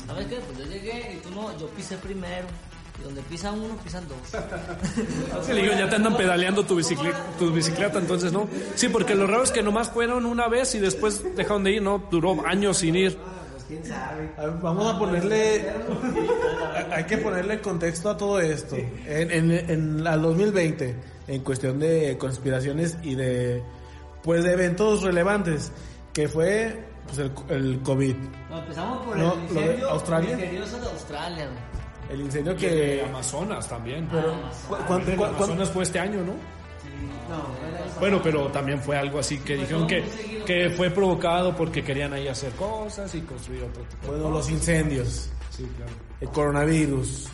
[0.07, 0.37] ¿Sabes qué?
[0.37, 2.47] Pues yo llegué y tú no, yo pisé primero.
[3.01, 4.19] Y donde pisa uno, pisan dos.
[5.45, 8.49] Sí, le digo, ya te andan pedaleando tu bicicleta, tu bicicleta, entonces no.
[8.77, 11.83] Sí, porque lo raro es que nomás fueron una vez y después dejaron de ir,
[11.83, 12.07] ¿no?
[12.11, 13.19] Duró años sin ir.
[13.93, 15.65] A ver, Vamos a ponerle.
[16.93, 18.77] Hay que ponerle contexto a todo esto.
[18.77, 20.95] En, en, en al 2020,
[21.27, 23.63] en cuestión de conspiraciones y de.
[24.23, 25.73] Pues de eventos relevantes.
[26.15, 26.85] Que fue.
[27.07, 28.15] Pues el, el COVID.
[28.49, 30.37] No, empezamos por No, el de incendio Australia.
[30.37, 31.75] misterioso de Australia, güey.
[32.15, 33.05] El incendio Que que...
[33.07, 34.07] Amazonas también.
[34.07, 34.17] ¿cu-
[34.87, 36.33] cu- El cu- cu- Amazonas fue este año, ¿no?
[38.01, 40.05] Bueno, pero también fue algo así que dijeron que,
[40.47, 44.07] que fue provocado porque querían ahí hacer cosas y construir otro tipo.
[44.09, 45.31] Bueno, los incendios.
[45.51, 45.93] Sí, claro.
[46.21, 47.29] El coronavirus.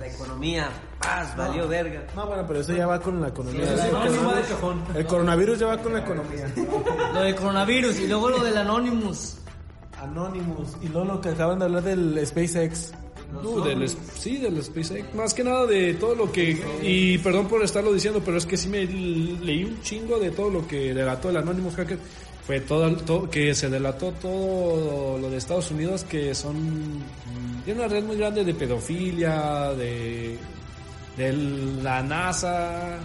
[0.00, 2.02] La economía, paz, valió verga.
[2.16, 3.66] No, bueno, pero eso ya va con la economía.
[3.66, 6.52] Sí, el, no, coronavirus, el coronavirus ya va con la economía.
[7.12, 9.36] Lo del coronavirus y luego lo del Anonymous.
[10.00, 10.78] Anonymous.
[10.80, 12.94] Y luego lo que acaban de hablar del SpaceX.
[13.32, 15.14] No, del, sí, del SpaceX.
[15.14, 16.62] Más que nada de todo lo que.
[16.82, 20.50] Y perdón por estarlo diciendo, pero es que sí me leí un chingo de todo
[20.50, 21.98] lo que delató el Anonymous Hacker.
[22.46, 27.02] Fue todo, todo que se delató todo lo de Estados Unidos, que son.
[27.64, 30.36] Tiene una red muy grande de pedofilia, de.
[31.16, 32.98] de la NASA.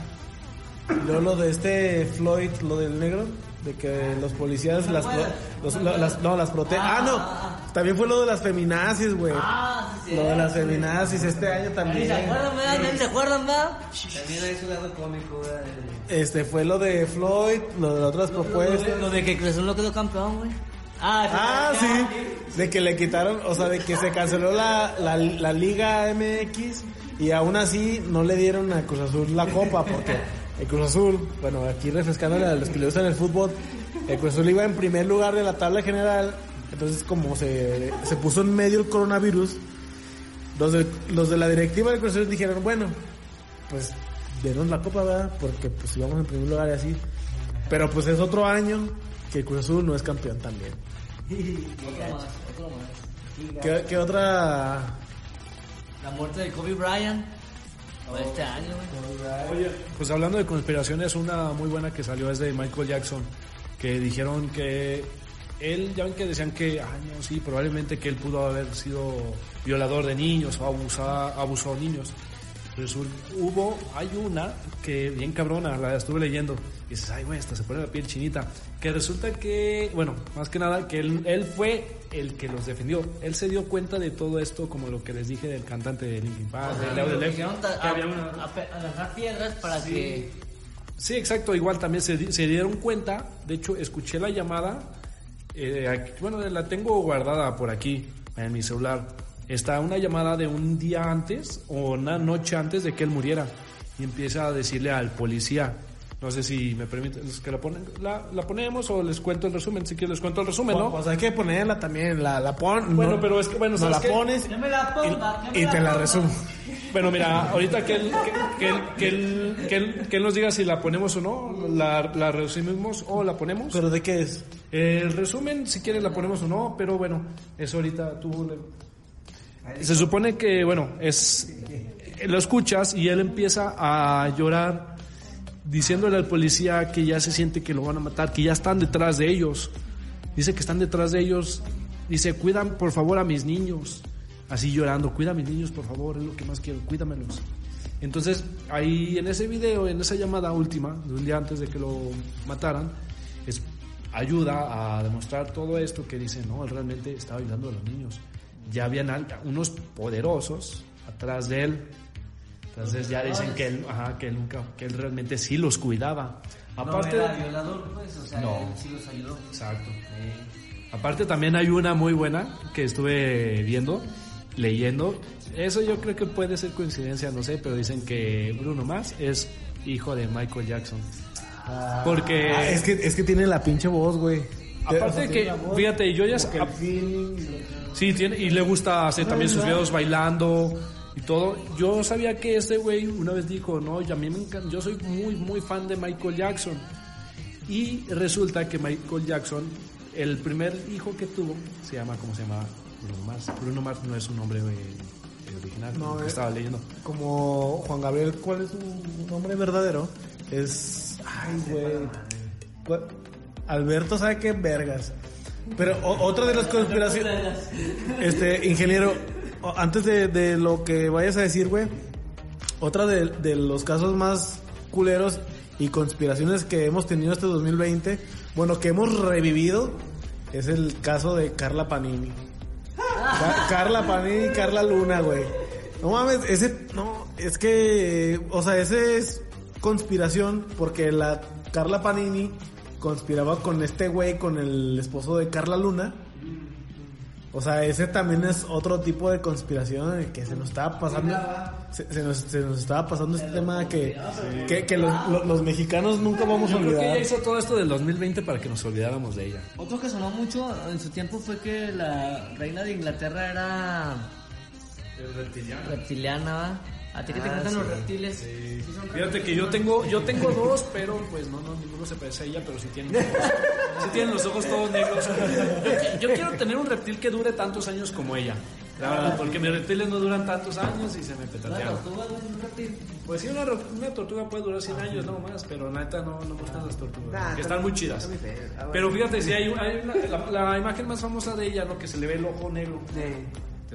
[1.06, 3.26] Luego lo de este Floyd, lo del negro.
[3.66, 5.26] De que los policías las, pro-
[5.64, 6.84] los- la- las- no, las protegen.
[6.86, 7.74] Ah, no.
[7.74, 9.34] También fue lo de las feminazis, güey.
[9.36, 10.16] Ah, sí, sí.
[10.16, 12.08] Lo de las feminazis este año ¿Ni también.
[12.08, 12.80] se acuerdan, verdad?
[12.92, 13.70] ¿Ni se acuerdan, verdad?
[14.14, 15.64] También hay su lado cómico, ¿verdad?
[16.10, 19.00] Este fue lo de Floyd, lo de otras propuestas.
[19.02, 20.52] Lo de que Cruz Azul no quedó campeón, güey.
[21.02, 22.56] Ah, Ah, sí.
[22.58, 26.84] De que le quitaron, o sea, de que se canceló la, la, la Liga MX
[27.20, 30.16] y aún así no le dieron a Cruz Azul la copa porque
[30.60, 33.52] el Cruz Azul, bueno, aquí refrescándole a los que le gustan el fútbol,
[34.08, 36.36] el Cruz Azul iba en primer lugar de la tabla general,
[36.72, 39.58] entonces como se, se puso en medio el coronavirus,
[40.60, 42.88] los de, los de la directiva del Cruz Azul dijeron, bueno,
[43.70, 43.92] pues
[44.44, 45.32] denos la copa, ¿verdad?
[45.40, 46.96] Porque pues íbamos en primer lugar y así.
[47.70, 48.88] Pero pues es otro año
[49.32, 50.72] que el Cruz Azul no es campeón también.
[51.26, 53.62] Otro más, otro más.
[53.62, 54.82] ¿Qué, qué otra?
[56.04, 57.26] La muerte de Kobe Bryant.
[58.14, 59.60] Este güey.
[59.60, 63.24] Oye, pues hablando de conspiraciones, una muy buena que salió es de Michael Jackson,
[63.80, 65.04] que dijeron que
[65.60, 69.16] él, ya ven que decían que, ah, no, sí, probablemente que él pudo haber sido
[69.66, 72.14] violador de niños o abusa, abusó de niños.
[72.78, 76.56] Resulta, hubo, hay una que bien cabrona, la estuve leyendo,
[76.88, 78.48] y dices, ay, güey, esta se pone la piel chinita.
[78.82, 83.02] Que resulta que, bueno, más que nada, que él, él fue el que los defendió.
[83.22, 86.22] Él se dio cuenta de todo esto, como lo que les dije del cantante de
[86.22, 87.44] Linkin Park, de Leo de
[89.04, 90.30] a, piedras para que...
[90.98, 94.80] Sí, exacto, igual también se, se dieron cuenta, de hecho escuché la llamada,
[95.54, 98.06] eh, aquí- bueno, la tengo guardada por aquí
[98.38, 99.06] en mi celular,
[99.48, 103.48] está una llamada de un día antes o una noche antes de que él muriera
[104.00, 105.74] y empieza a decirle al policía,
[106.22, 109.54] no sé si me permiten que la, ponen, la, la ponemos o les cuento el
[109.54, 110.90] resumen, si quieren les cuento el resumen, ¿no?
[110.92, 112.96] Pues hay que ponerla también, la, la pon.
[112.96, 114.08] Bueno, no- pero es que, bueno, no ¿sabes la qué?
[114.10, 116.30] pones me la ponga, que me y, y te la resumo.
[116.94, 120.34] Bueno, mira, ahorita que él, que, que él, que él, que él- que él nos
[120.34, 123.74] diga si la ponemos o no, la, la resumimos o la ponemos.
[123.74, 124.44] ¿Pero de qué es?
[124.72, 127.22] El resumen, si quieres la ponemos o no, pero bueno,
[127.58, 128.48] eso ahorita tú...
[128.50, 128.85] le-
[129.82, 131.52] Se supone que, bueno, es...
[132.28, 134.96] Lo escuchas y él empieza a llorar
[135.66, 138.80] diciéndole al policía que ya se siente que lo van a matar, que ya están
[138.80, 139.70] detrás de ellos.
[140.36, 141.62] Dice que están detrás de ellos.
[142.08, 144.02] Dice, cuidan por favor a mis niños.
[144.50, 147.42] Así llorando, cuida a mis niños por favor, es lo que más quiero, cuídamelos.
[148.00, 151.80] Entonces, ahí en ese video, en esa llamada última, de un día antes de que
[151.80, 152.00] lo
[152.48, 152.92] mataran,
[154.14, 158.20] ayuda a demostrar todo esto que dice, no, él realmente estaba ayudando a los niños.
[158.72, 159.10] Ya habían
[159.44, 161.88] unos poderosos atrás de él.
[162.70, 166.42] Entonces ya dicen que él, ajá, que él nunca, que él realmente sí los cuidaba.
[166.76, 168.58] Aparte, no era violador, pues, o sea, No.
[168.58, 169.38] él sí los ayudó.
[169.48, 169.90] Exacto.
[170.92, 174.04] Aparte también hay una muy buena que estuve viendo,
[174.58, 175.20] leyendo.
[175.56, 179.48] Eso yo creo que puede ser coincidencia, no sé, pero dicen que Bruno Mars es
[179.86, 181.00] hijo de Michael Jackson.
[182.04, 184.42] Porque Ah, es que es que tiene la pinche voz, güey.
[184.86, 186.36] aparte O sea, que, voz, fíjate, yo ya
[187.96, 190.74] Sí, tiene, y le gusta hacer también sus videos bailando
[191.16, 191.56] y todo.
[191.78, 194.82] Yo sabía que este güey una vez dijo, no, y a mí me encanta, yo
[194.82, 196.78] soy muy, muy fan de Michael Jackson.
[197.70, 199.64] Y resulta que Michael Jackson,
[200.14, 201.56] el primer hijo que tuvo,
[201.90, 202.66] se llama, ¿cómo se llama?
[203.02, 203.52] Bruno Mars.
[203.62, 206.28] Bruno Mars no es su nombre eh, original, No, que eh.
[206.28, 206.80] estaba leyendo.
[207.02, 210.10] como Juan Gabriel, ¿cuál es su nombre verdadero?
[210.52, 212.10] Es ay, güey.
[212.86, 213.08] ¿Cuál?
[213.68, 215.14] Alberto sabe qué vergas.
[215.78, 217.58] Pero o- otra de las conspiraciones
[218.22, 219.14] Este, ingeniero,
[219.76, 221.88] antes de, lo que vayas a decir, güey,
[222.80, 224.60] otra de, los casos más
[224.92, 225.40] culeros
[225.80, 228.20] y conspiraciones que hemos tenido este 2020,
[228.56, 229.92] bueno, que hemos revivido,
[230.54, 232.32] es el caso de Carla Panini.
[232.96, 235.44] Ca- Carla Panini Carla Luna, güey.
[236.02, 239.42] No mames, ese, no, es que, o sea, ese es
[239.82, 241.42] conspiración porque la
[241.72, 242.52] Carla Panini
[243.00, 246.14] conspiraba con este güey, con el esposo de Carla Luna.
[247.54, 251.00] O sea, ese también es otro tipo de conspiración en el que se nos estaba
[251.00, 251.34] pasando.
[251.90, 254.18] Se, se nos, se nos estaba pasando este tema que,
[254.68, 257.22] que, que los, lo- los mexicanos nunca vamos a Yo creo que ella olvidar.
[257.26, 259.62] hizo todo esto del 2020 para que nos olvidáramos de ella.
[259.78, 264.16] Otro que sonó mucho en su tiempo fue que la reina de Inglaterra era
[265.90, 266.54] reptiliana.
[266.54, 266.80] ¿va?
[267.16, 268.36] ¿A ti que te encantan los reptiles?
[268.38, 272.16] Sí, son Fíjate que yo tengo, yo tengo dos, pero pues no, no, ninguno se
[272.16, 273.52] parece a ella, pero sí tienen los ojos,
[274.04, 275.28] sí tienen los ojos todos negros.
[275.28, 278.56] Yo, yo quiero tener un reptil que dure tantos años como ella.
[279.00, 281.90] La verdad, porque mis reptiles no duran tantos años y se me Una petatean.
[281.90, 282.98] tortuga, güey, un reptil.
[283.26, 286.56] Pues sí, una, tortuga puede durar 100 años, no más, pero la neta no, no
[286.56, 287.32] me gustan las tortugas.
[287.34, 288.24] Nah, que están muy chidas.
[288.24, 288.64] está muy feo.
[288.72, 288.92] Ah, bueno.
[288.94, 290.16] Pero fíjate, si hay, hay una-
[290.52, 291.98] la, la imagen más famosa de ella, ¿no?
[291.98, 293.02] Que se le ve el ojo negro.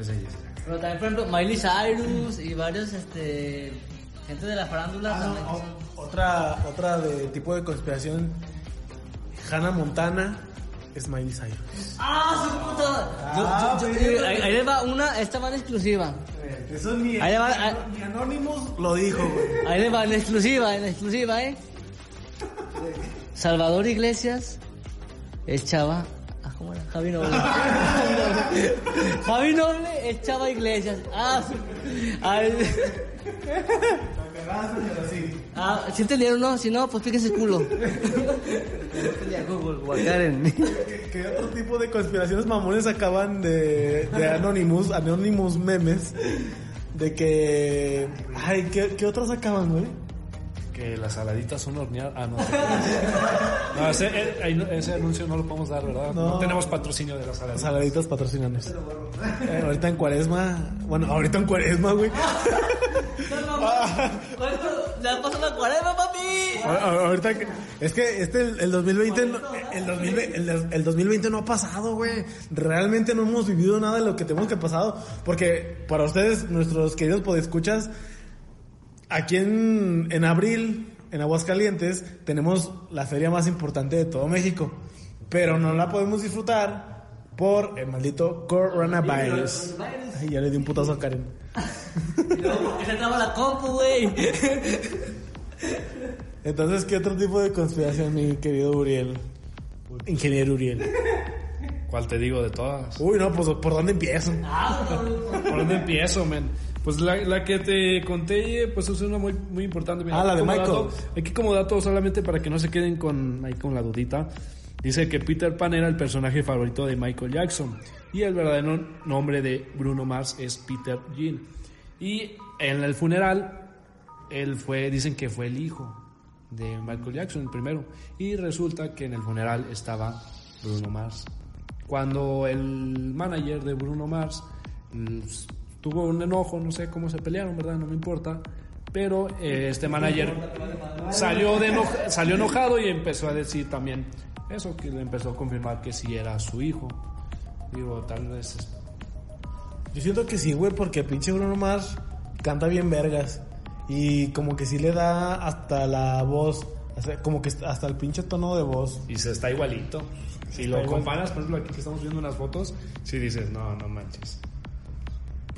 [0.00, 0.16] Entonces
[0.64, 3.72] Pero también, por ejemplo, Miley Cyrus y varios, este,
[4.26, 5.44] gente de la farándula Ah, también.
[5.44, 8.32] no, que son- o- otra, otra de tipo de conspiración.
[9.50, 10.38] Hannah Montana
[10.94, 11.96] es Miley Cyrus.
[11.98, 13.34] ¡Ah, su puta!
[13.36, 16.14] Yo- Ah, yo- yo- pero- ahí, ahí le va una, esta va en exclusiva.
[16.72, 19.66] Eso ni, Ahí le va, ahí- ni Anonymous lo dijo, güey.
[19.66, 21.56] ahí le va en exclusiva, en exclusiva, ¿eh?
[23.34, 24.58] Salvador Iglesias
[25.46, 26.04] es chava.
[26.60, 26.82] ¿Cómo era?
[26.92, 27.30] Javi Noble.
[29.26, 30.98] Javi Noble es chava Iglesias.
[31.12, 31.54] Ah, su-
[32.22, 32.52] ay.
[35.56, 36.56] Ah, ¿sí entendieron, no?
[36.58, 37.58] Si no, pues fíjese el culo.
[39.48, 40.52] Google, Guacaren.
[41.12, 46.14] ¿Qué otro tipo de conspiraciones mamones acaban de, de Anonymous, Anonymous memes?
[46.94, 48.08] De que...
[48.34, 49.84] Ay, ¿qué, qué otros acaban, güey?
[50.72, 52.12] Que las saladitas son horneadas.
[52.16, 52.36] Ah, no.
[53.80, 54.06] No ese,
[54.42, 56.12] eh, no- ese anuncio no lo podemos dar, ¿verdad?
[56.14, 56.38] No, No.
[56.38, 57.60] tenemos patrocinio de las saladitas.
[57.62, 58.66] Saladitas patrocinanos.
[58.68, 60.70] Eh, ahorita en cuaresma...
[60.86, 62.10] Bueno, ahorita en cuaresma, güey.
[64.36, 65.00] ¿Cuánto?
[65.02, 66.18] ¿Ya pasó la cuaresma, papi?
[66.64, 67.46] A- Ahorita que,
[67.80, 69.38] es que este el, el 2020 no-
[69.72, 72.24] el, 2020 el, el 2020 no ha pasado, güey.
[72.50, 76.96] Realmente no hemos vivido nada de lo que tenemos que pasado porque para ustedes nuestros
[76.96, 77.90] queridos podescuchas
[79.08, 84.72] aquí en en abril en Aguascalientes tenemos la feria más importante de todo México,
[85.28, 86.90] pero no la podemos disfrutar
[87.36, 89.76] por el maldito coronavirus.
[90.20, 91.24] Ay, ya le di un putazo a Karen.
[92.86, 94.14] Se traba la compu, güey.
[96.44, 99.18] Entonces, ¿qué otro tipo de conspiración, mi querido Uriel?
[100.06, 100.90] Ingeniero Uriel.
[101.90, 102.98] ¿Cuál te digo de todas?
[103.00, 104.32] Uy, no, pues ¿por dónde empiezo?
[105.48, 106.48] ¿Por dónde empiezo, men?
[106.84, 110.02] Pues la, la que te conté, pues es una muy, muy importante.
[110.04, 110.60] Mira, Ah, la de Michael.
[110.60, 114.28] dato- aquí como dato solamente para que no se queden con, ahí con la dudita.
[114.82, 117.78] Dice que Peter Pan era el personaje favorito de Michael Jackson
[118.14, 121.38] y el verdadero nombre de Bruno Mars es Peter Jean.
[122.00, 123.68] Y en el funeral,
[124.30, 125.94] él fue, dicen que fue el hijo
[126.50, 127.84] de Michael Jackson, el primero.
[128.18, 130.22] Y resulta que en el funeral estaba
[130.64, 131.26] Bruno Mars.
[131.86, 134.42] Cuando el manager de Bruno Mars
[134.94, 135.18] mm,
[135.80, 137.74] tuvo un enojo, no sé cómo se pelearon, ¿verdad?
[137.76, 138.40] No me importa.
[138.92, 140.34] Pero eh, este manager
[141.10, 144.06] salió, de eno- salió enojado y empezó a decir también
[144.50, 146.88] eso, que le empezó a confirmar que sí era su hijo.
[147.72, 148.56] Digo, tal vez
[149.94, 151.96] Yo siento que sí, güey, porque pinche Bruno Mars
[152.42, 153.40] canta bien vergas.
[153.88, 156.66] Y como que sí le da hasta la voz,
[157.22, 159.00] como que hasta el pinche tono de voz.
[159.08, 160.00] Y se está igualito.
[160.50, 160.86] Si lo igual.
[160.98, 162.74] comparas, por ejemplo, aquí que estamos viendo unas fotos,
[163.04, 164.40] si dices, no, no manches.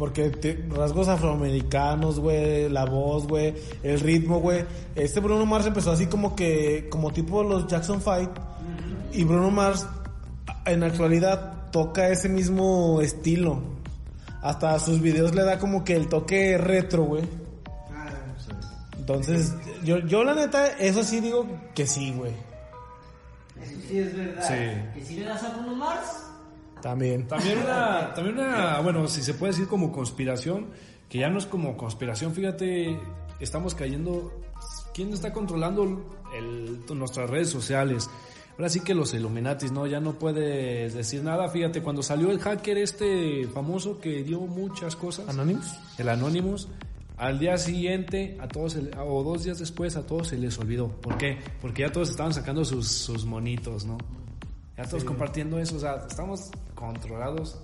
[0.03, 4.65] Porque te- rasgos afroamericanos, güey, la voz, güey, el ritmo, güey.
[4.97, 8.31] Este Bruno Mars empezó así como que, como tipo los Jackson Five.
[9.13, 9.87] Y Bruno Mars,
[10.67, 13.63] en la actualidad, toca ese mismo estilo.
[14.43, 17.23] Hasta a sus videos le da como que el toque retro, güey.
[18.99, 21.47] Entonces, yo, yo la neta, eso sí digo
[21.77, 22.33] que sí, güey.
[23.89, 24.49] Sí, es verdad.
[24.49, 25.01] Sí.
[25.01, 26.25] ¿Y si le das a Bruno Mars?
[26.83, 27.27] También.
[27.29, 30.67] También una, también una, bueno, si se puede decir como conspiración,
[31.09, 32.99] que ya no es como conspiración, fíjate,
[33.41, 34.33] estamos cayendo,
[34.93, 36.05] ¿quién está controlando
[36.37, 38.11] el, nuestras redes sociales?
[38.53, 39.87] Ahora sí que los Illuminatis, ¿no?
[39.87, 44.95] Ya no puedes decir nada, fíjate, cuando salió el hacker este famoso que dio muchas
[44.95, 45.73] cosas, ¿Anonymous?
[45.99, 46.69] el Anonymous,
[47.17, 50.59] al día siguiente, a todos, se le- o dos días después, a todos se les
[50.59, 50.89] olvidó.
[50.89, 51.39] ¿Por qué?
[51.63, 53.97] Porque ya todos estaban sacando sus, sus monitos, ¿no?
[54.77, 57.61] Ya todos compartiendo eso, o sea, estamos controlados.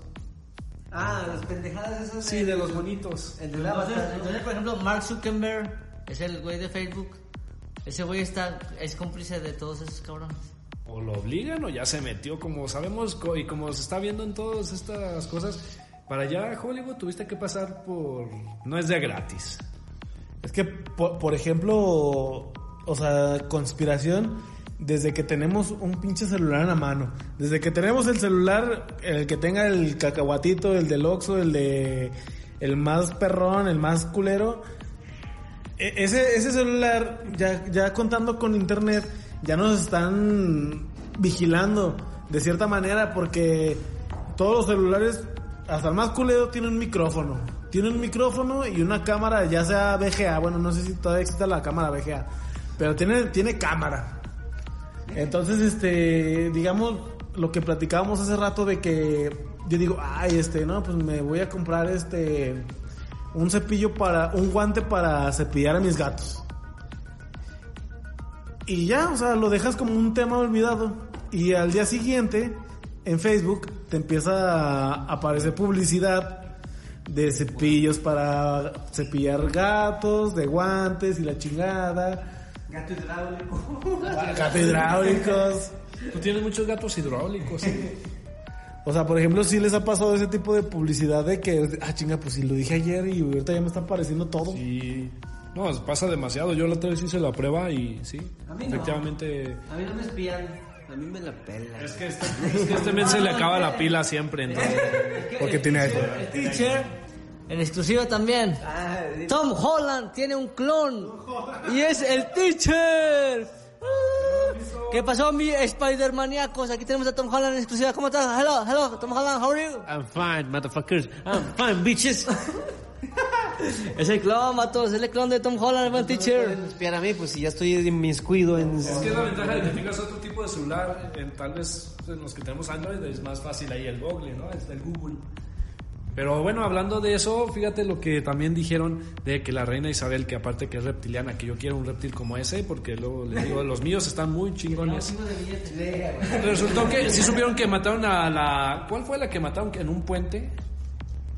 [0.90, 2.24] Ah, las pendejadas esas.
[2.24, 3.38] Sí, de los bonitos.
[3.40, 4.14] El de Entonces, Avatar, ¿no?
[4.14, 7.09] entonces, por ejemplo, Mark Zuckerberg es el güey de Facebook.
[7.84, 10.36] Ese güey está, es cómplice de todos esos cabrones.
[10.86, 14.34] O lo obligan o ya se metió, como sabemos y como se está viendo en
[14.34, 15.78] todas estas cosas.
[16.09, 18.28] Para allá a Hollywood tuviste que pasar por...
[18.64, 19.59] No es de gratis.
[20.42, 24.42] Es que, por, por ejemplo, o sea, conspiración,
[24.79, 27.11] desde que tenemos un pinche celular en la mano.
[27.39, 32.12] Desde que tenemos el celular, el que tenga el cacahuatito, el del Oxxo, el de
[32.61, 34.62] el más perrón, el más culero.
[35.79, 39.05] E- Ese, ese celular, ya, ya contando con internet,
[39.43, 40.87] ya nos están
[41.18, 41.97] vigilando
[42.29, 43.76] de cierta manera porque
[44.37, 45.24] todos los celulares,
[45.66, 47.37] hasta el más culero, tiene un micrófono.
[47.70, 50.39] Tiene un micrófono y una cámara, ya sea VGA.
[50.39, 52.26] Bueno, no sé si todavía existe la cámara VGA,
[52.79, 54.18] pero tiene, tiene cámara.
[55.14, 57.00] Entonces, este, digamos,
[57.34, 59.36] lo que platicábamos hace rato de que
[59.68, 62.64] yo digo, ay, este, no, pues me voy a comprar este,
[63.34, 66.42] un cepillo para, un guante para cepillar a mis gatos.
[68.66, 70.92] Y ya, o sea, lo dejas como un tema olvidado.
[71.30, 72.54] Y al día siguiente,
[73.04, 76.56] en Facebook, te empieza a aparecer publicidad
[77.09, 82.38] de cepillos para cepillar gatos, de guantes y la chingada.
[82.71, 83.81] Gato hidráulico.
[84.37, 85.71] Gatos hidráulicos.
[86.12, 87.62] Tú tienes muchos gatos hidráulicos.
[88.85, 91.95] O sea, por ejemplo, si les ha pasado ese tipo de publicidad de que, ah,
[91.95, 94.53] chinga, pues si lo dije ayer y ahorita ya me está apareciendo todo.
[94.57, 95.11] Y
[95.55, 96.55] no, pasa demasiado.
[96.55, 98.77] Yo la otra vez hice la prueba y sí, A mí no.
[98.77, 99.57] efectivamente.
[99.71, 100.47] A mí no me espían.
[100.91, 101.83] A mí me la pela.
[101.83, 104.81] Es que este, es que este men se le acaba la pila siempre, entonces.
[105.39, 106.03] Porque tiene iPhone.
[106.33, 106.85] Teacher,
[107.49, 108.57] en exclusiva también.
[108.64, 111.12] Ah, Tom Holland tiene un clon
[111.72, 113.49] y es el teacher.
[114.90, 116.70] ¿Qué pasó, mi Spider-Maníacos?
[116.70, 117.92] Aquí tenemos a Tom Holland en exclusiva.
[117.92, 118.40] ¿Cómo estás?
[118.40, 119.78] Hello, hello, Tom Holland, how are you?
[119.86, 121.09] I'm fine, motherfuckers.
[121.26, 122.26] I'm fine, bitches.
[123.99, 126.57] Es el clon, matos, es el clon de Tom Holland, el buen teacher.
[126.68, 128.78] Espiar a mí, pues si ya estoy inmiscuido en...
[128.78, 131.12] Es que es la ventaja de que tengas otro tipo de celular.
[131.16, 134.51] En, tal vez en los que tenemos Android es más fácil ahí el Google, ¿no?
[134.51, 135.16] Está el Google.
[136.19, 140.27] Pero bueno, hablando de eso, fíjate lo que también dijeron de que la reina Isabel,
[140.27, 143.45] que aparte que es reptiliana, que yo quiero un reptil como ese, porque luego les
[143.45, 145.14] digo, los míos están muy chingones.
[146.45, 148.85] Resultó que sí supieron que mataron a la...
[148.89, 150.51] ¿Cuál fue la que mataron en un puente?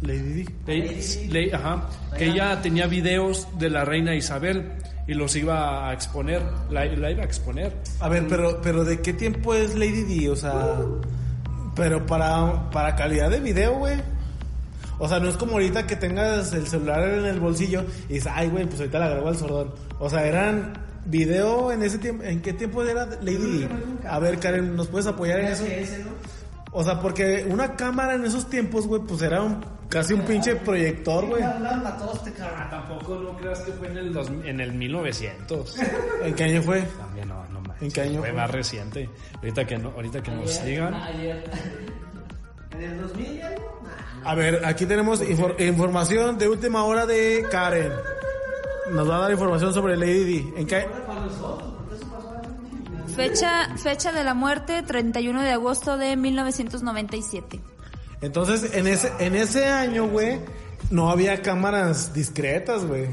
[0.00, 0.44] Lady Di.
[0.66, 4.72] Lady- Lady- ajá, que ella tenía videos de la reina Isabel
[5.06, 7.76] y los iba a exponer, la, la iba a exponer.
[8.00, 10.28] A ver, pero, pero ¿de qué tiempo es Lady Di?
[10.28, 10.78] O sea,
[11.76, 14.00] pero para, para calidad de video, güey.
[15.00, 18.30] O sea, no es como ahorita que tengas el celular en el bolsillo y dices,
[18.32, 19.72] ay, güey, pues ahorita la grabo al sordón.
[19.98, 20.74] O sea, eran
[21.06, 22.22] video en ese tiempo.
[22.22, 23.68] ¿En qué tiempo era Lady Di?
[24.06, 25.64] A ver, Karen, ¿nos puedes apoyar en eso?
[26.72, 30.54] O sea, porque una cámara en esos tiempos, güey, pues era un, casi un pinche
[30.54, 31.42] proyector, güey.
[32.70, 35.76] Tampoco no creas que fue en el, dos- en el 1900.
[36.22, 36.82] ¿En qué año fue?
[36.82, 38.36] También no, no manches, ¿En qué año Fue fue?
[38.38, 39.08] más reciente.
[39.36, 40.94] Ahorita que, no, ahorita que nos digan.
[42.72, 43.80] ¿En el 2000 y algo?
[44.24, 47.92] A ver, aquí tenemos infor- información de última hora de Karen.
[48.92, 50.52] Nos va a dar información sobre Lady Di.
[50.56, 50.86] ¿En qué?
[53.14, 57.60] Fecha, fecha de la muerte, 31 de agosto de 1997.
[58.22, 60.38] Entonces, en ese, en ese año, güey,
[60.90, 63.06] no había cámaras discretas, güey.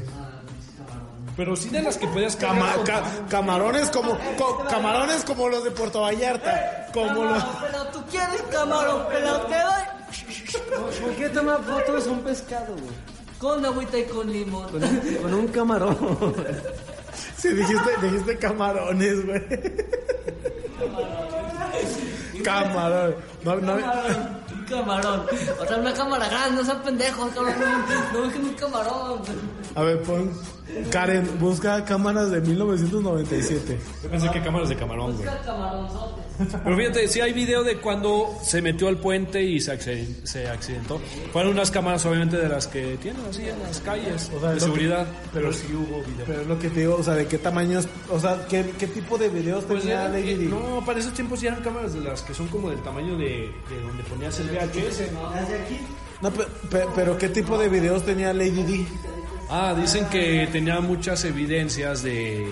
[1.38, 6.00] Pero sí de las que Cama- ca- camarones como co- camarones como los de Puerto
[6.02, 12.10] Vallarta, como los Pero tú quieres camarón, pero te doy ¿Por qué tomar fotos de
[12.10, 13.08] un pescado, güey?
[13.38, 14.68] con agüita y con limón.
[14.68, 14.80] Con,
[15.22, 16.34] con un camarón.
[17.36, 19.42] Sí, dijiste, dijiste camarones, güey.
[22.48, 23.14] Camarón.
[23.44, 25.26] No, no, Camarón, un camarón.
[25.60, 27.54] O sea, una cámara grande, no sean pendejos, cabrón.
[28.12, 29.20] No busquen un camarón.
[29.74, 30.30] a ver, pon.
[30.90, 33.80] Karen, busca cámaras de 1997.
[34.02, 35.26] Yo pensé que cámaras de camarón, güey.
[35.26, 36.27] Busca camaronzote.
[36.64, 40.48] Pero fíjate, sí hay video de cuando se metió al puente y se, acci- se
[40.48, 41.00] accidentó.
[41.32, 44.60] Fueron unas cámaras, obviamente, de las que tienen así en las calles, O sea, de
[44.60, 45.06] seguridad.
[45.06, 46.24] que- pero sí hubo video.
[46.26, 48.86] Pero es lo que te digo, o sea, de qué tamaños, o sea, qué, qué
[48.86, 50.46] tipo de videos Pues tenía Lady Di.
[50.46, 53.26] no, para esos tiempos sí eran cámaras de las que son como del tamaño de,
[53.68, 55.10] de donde ponías el VHS.
[56.22, 58.86] No, pe- pe- pero qué tipo de videos tenía Lady Di.
[59.50, 62.46] Ah, dicen que tenía muchas evidencias de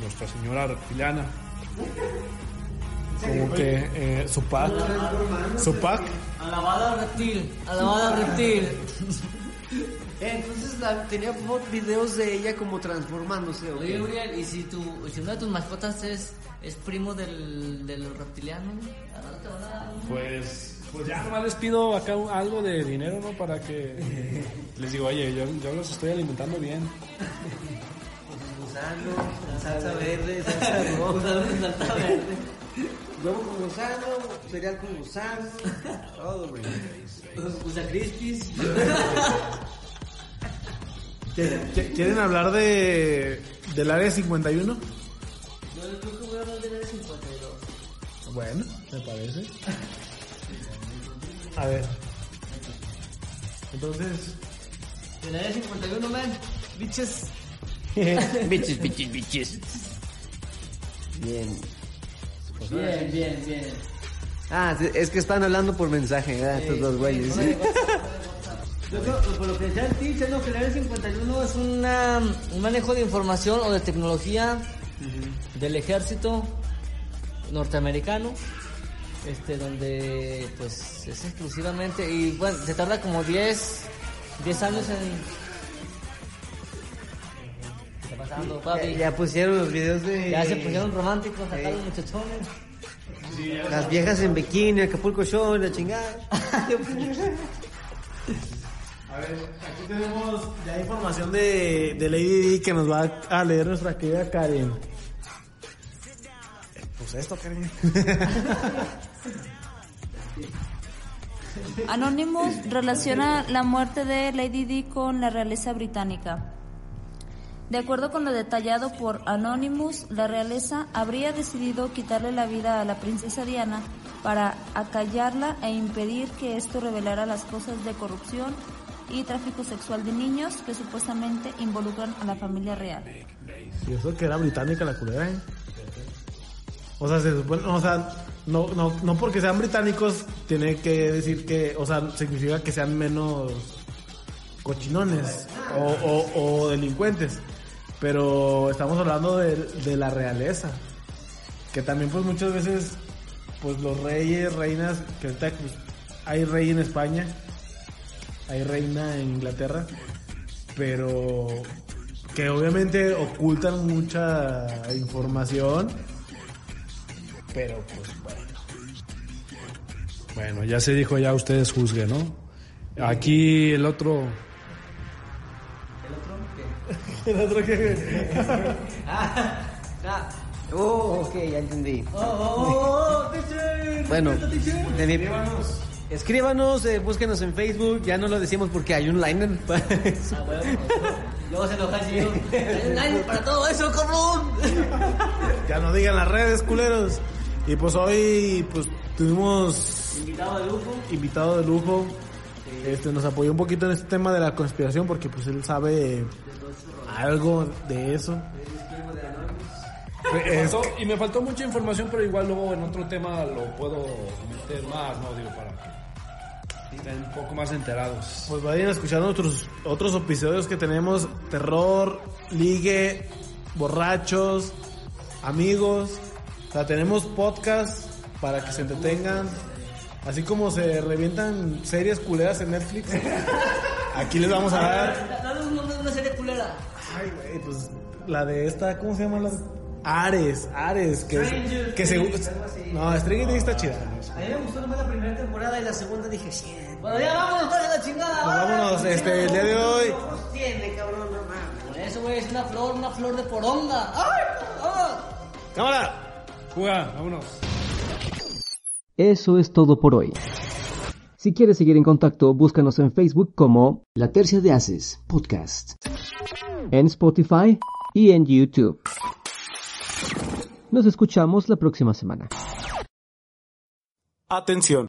[0.00, 1.24] Nuestra Señora Reptiliana.
[3.26, 4.72] Como que eh, su pack.
[5.58, 6.02] Su pack.
[6.40, 8.68] Alabada reptil, alabada reptil.
[10.20, 11.34] Entonces la, tenía
[11.72, 14.00] videos de ella como transformándose, ¿o Oye?
[14.00, 18.70] Uriel, ¿y si, tu, si una de tus mascotas es, es primo del, del reptiliano?
[20.08, 23.30] Pues, pues ya nomás les pido acá un- algo de dinero, ¿no?
[23.36, 24.44] Para que
[24.78, 26.88] les digo, oye, yo, yo los estoy alimentando bien.
[28.60, 31.44] Gusano, salsa verde, salsa roja.
[31.60, 32.36] Salta verde.
[33.22, 34.06] Huevo con gusano,
[34.50, 35.48] cereal con gusano.
[36.16, 36.62] Todo, güey.
[37.64, 38.50] Usa crispis.
[41.36, 43.40] ¿Qui- qui- ¿Quieren hablar de
[43.74, 44.74] del área 51?
[44.74, 46.58] No, yo creo que voy a hablar
[48.32, 49.46] Bueno, me parece.
[51.56, 51.84] A ver.
[53.72, 54.34] Entonces,
[55.26, 56.38] El área 51, man.
[56.78, 57.24] Bitches.
[58.48, 59.58] bichis, bichis, bichis.
[61.20, 61.56] Bien.
[62.70, 63.64] Bien, bien, bien.
[64.50, 66.60] Ah, es que están hablando por mensaje, ¿verdad?
[66.60, 67.34] Estos dos güeyes.
[67.34, 67.56] sí.
[68.92, 70.42] Yo creo, por lo que decía el teacher, ¿no?
[70.42, 72.20] que el área 51 es una,
[72.52, 74.58] un manejo de información o de tecnología
[75.58, 76.44] del ejército
[77.50, 78.32] norteamericano,
[79.26, 83.80] este, donde pues es exclusivamente, y bueno, se tarda como 10,
[84.44, 85.43] 10 años en...
[88.16, 88.94] ¿Qué está pasando, Ya, papi?
[88.96, 92.38] ya pusieron los videos de Ya se pusieron románticos acá los muchachones.
[93.70, 96.16] las viejas en bikini, Acapulco Show, la chingada.
[96.30, 96.68] a
[99.18, 103.96] ver, aquí tenemos ya información de, de Lady Di que nos va a leer nuestra
[103.98, 104.72] querida Karen.
[106.98, 107.70] Pues esto, Karen.
[111.88, 116.52] Anonymous relaciona la muerte de Lady Di con la realeza británica.
[117.70, 122.84] De acuerdo con lo detallado por Anonymous, la realeza habría decidido quitarle la vida a
[122.84, 123.80] la princesa Diana
[124.22, 128.54] para acallarla e impedir que esto revelara las cosas de corrupción
[129.10, 133.02] y tráfico sexual de niños que supuestamente involucran a la familia real.
[133.86, 135.36] Y eso que era británica la culera, ¿eh?
[136.98, 138.08] O sea, se supone, o sea,
[138.46, 142.96] no, no, no porque sean británicos tiene que decir que, o sea, significa que sean
[142.96, 143.52] menos
[144.62, 145.46] cochinones
[145.76, 147.40] o delincuentes.
[148.04, 150.70] Pero estamos hablando de, de la realeza.
[151.72, 152.90] Que también pues muchas veces,
[153.62, 155.72] pues los reyes, reinas, que ahorita pues,
[156.26, 157.26] hay rey en España,
[158.50, 159.86] hay reina en Inglaterra,
[160.76, 161.48] pero
[162.34, 165.88] que obviamente ocultan mucha información,
[167.54, 168.42] pero pues bueno.
[170.34, 172.36] Bueno, ya se dijo, ya ustedes juzguen, ¿no?
[173.02, 174.28] Aquí el otro...
[177.26, 177.96] El otro que...
[179.06, 179.60] Ah,
[180.72, 182.04] Oh, ok, ya entendí.
[182.14, 184.04] oh, oh, oh, teacher.
[184.08, 185.28] Bueno, de mi-
[186.10, 188.02] escríbanos, eh, búsquenos en Facebook.
[188.02, 189.56] Ya no lo decimos porque hay un liner.
[189.66, 190.36] para eso.
[190.36, 190.62] Ah, bueno,
[191.50, 192.32] luego se enoja el señor.
[192.52, 194.50] Hay un año para todo eso, cabrón.
[195.68, 197.20] ya no digan las redes, culeros.
[197.66, 200.94] Y pues hoy pues tuvimos Invitado de lujo.
[201.10, 202.06] invitado de lujo.
[202.86, 206.24] Este nos apoyó un poquito en este tema de la conspiración porque pues él sabe
[207.16, 208.36] algo de eso.
[210.32, 214.04] Me faltó- y me faltó mucha información, pero igual luego en otro tema lo puedo
[214.50, 215.34] meter más, ¿no?
[215.34, 215.70] Digo, para
[216.90, 218.46] que estén un poco más enterados.
[218.48, 221.28] Pues vayan a escuchar otros, otros episodios que tenemos.
[221.50, 222.20] Terror,
[222.50, 223.28] ligue,
[223.76, 224.72] borrachos,
[225.42, 226.10] amigos.
[226.70, 228.10] O sea, tenemos podcast
[228.40, 229.48] para que se entretengan.
[230.26, 233.10] Así como se revientan series culeras en Netflix.
[234.16, 235.42] Aquí les vamos a dar.
[235.42, 236.76] Dale un nombre de una serie culera.
[237.16, 237.90] Ay, güey, pues
[238.26, 239.40] la de esta, ¿cómo se llama?
[239.40, 239.50] La...
[240.06, 242.18] Ares, Ares, que, Stranger que se...
[242.92, 243.94] No, Stranger Things está chida.
[244.34, 247.00] A mí me gustó nomás la primera temporada y la segunda dije, shit.
[247.00, 248.44] Bueno, ya vámonos, vale la chingada.
[248.44, 250.10] Pues vámonos, este, el día de hoy.
[250.10, 251.20] ojos tiene, cabrón?
[251.32, 251.84] No mames.
[251.86, 254.12] Por eso, güey, es una flor, una flor de poronga.
[254.14, 254.42] ¡Ay!
[255.74, 256.14] ¡Cámara!
[256.74, 257.44] Juga, vámonos.
[259.16, 260.32] Eso es todo por hoy.
[261.36, 266.04] Si quieres seguir en contacto, búscanos en Facebook como La Tercia de Haces Podcast,
[266.90, 267.78] en Spotify
[268.12, 269.00] y en YouTube.
[270.90, 272.48] Nos escuchamos la próxima semana.
[274.48, 275.02] Atención.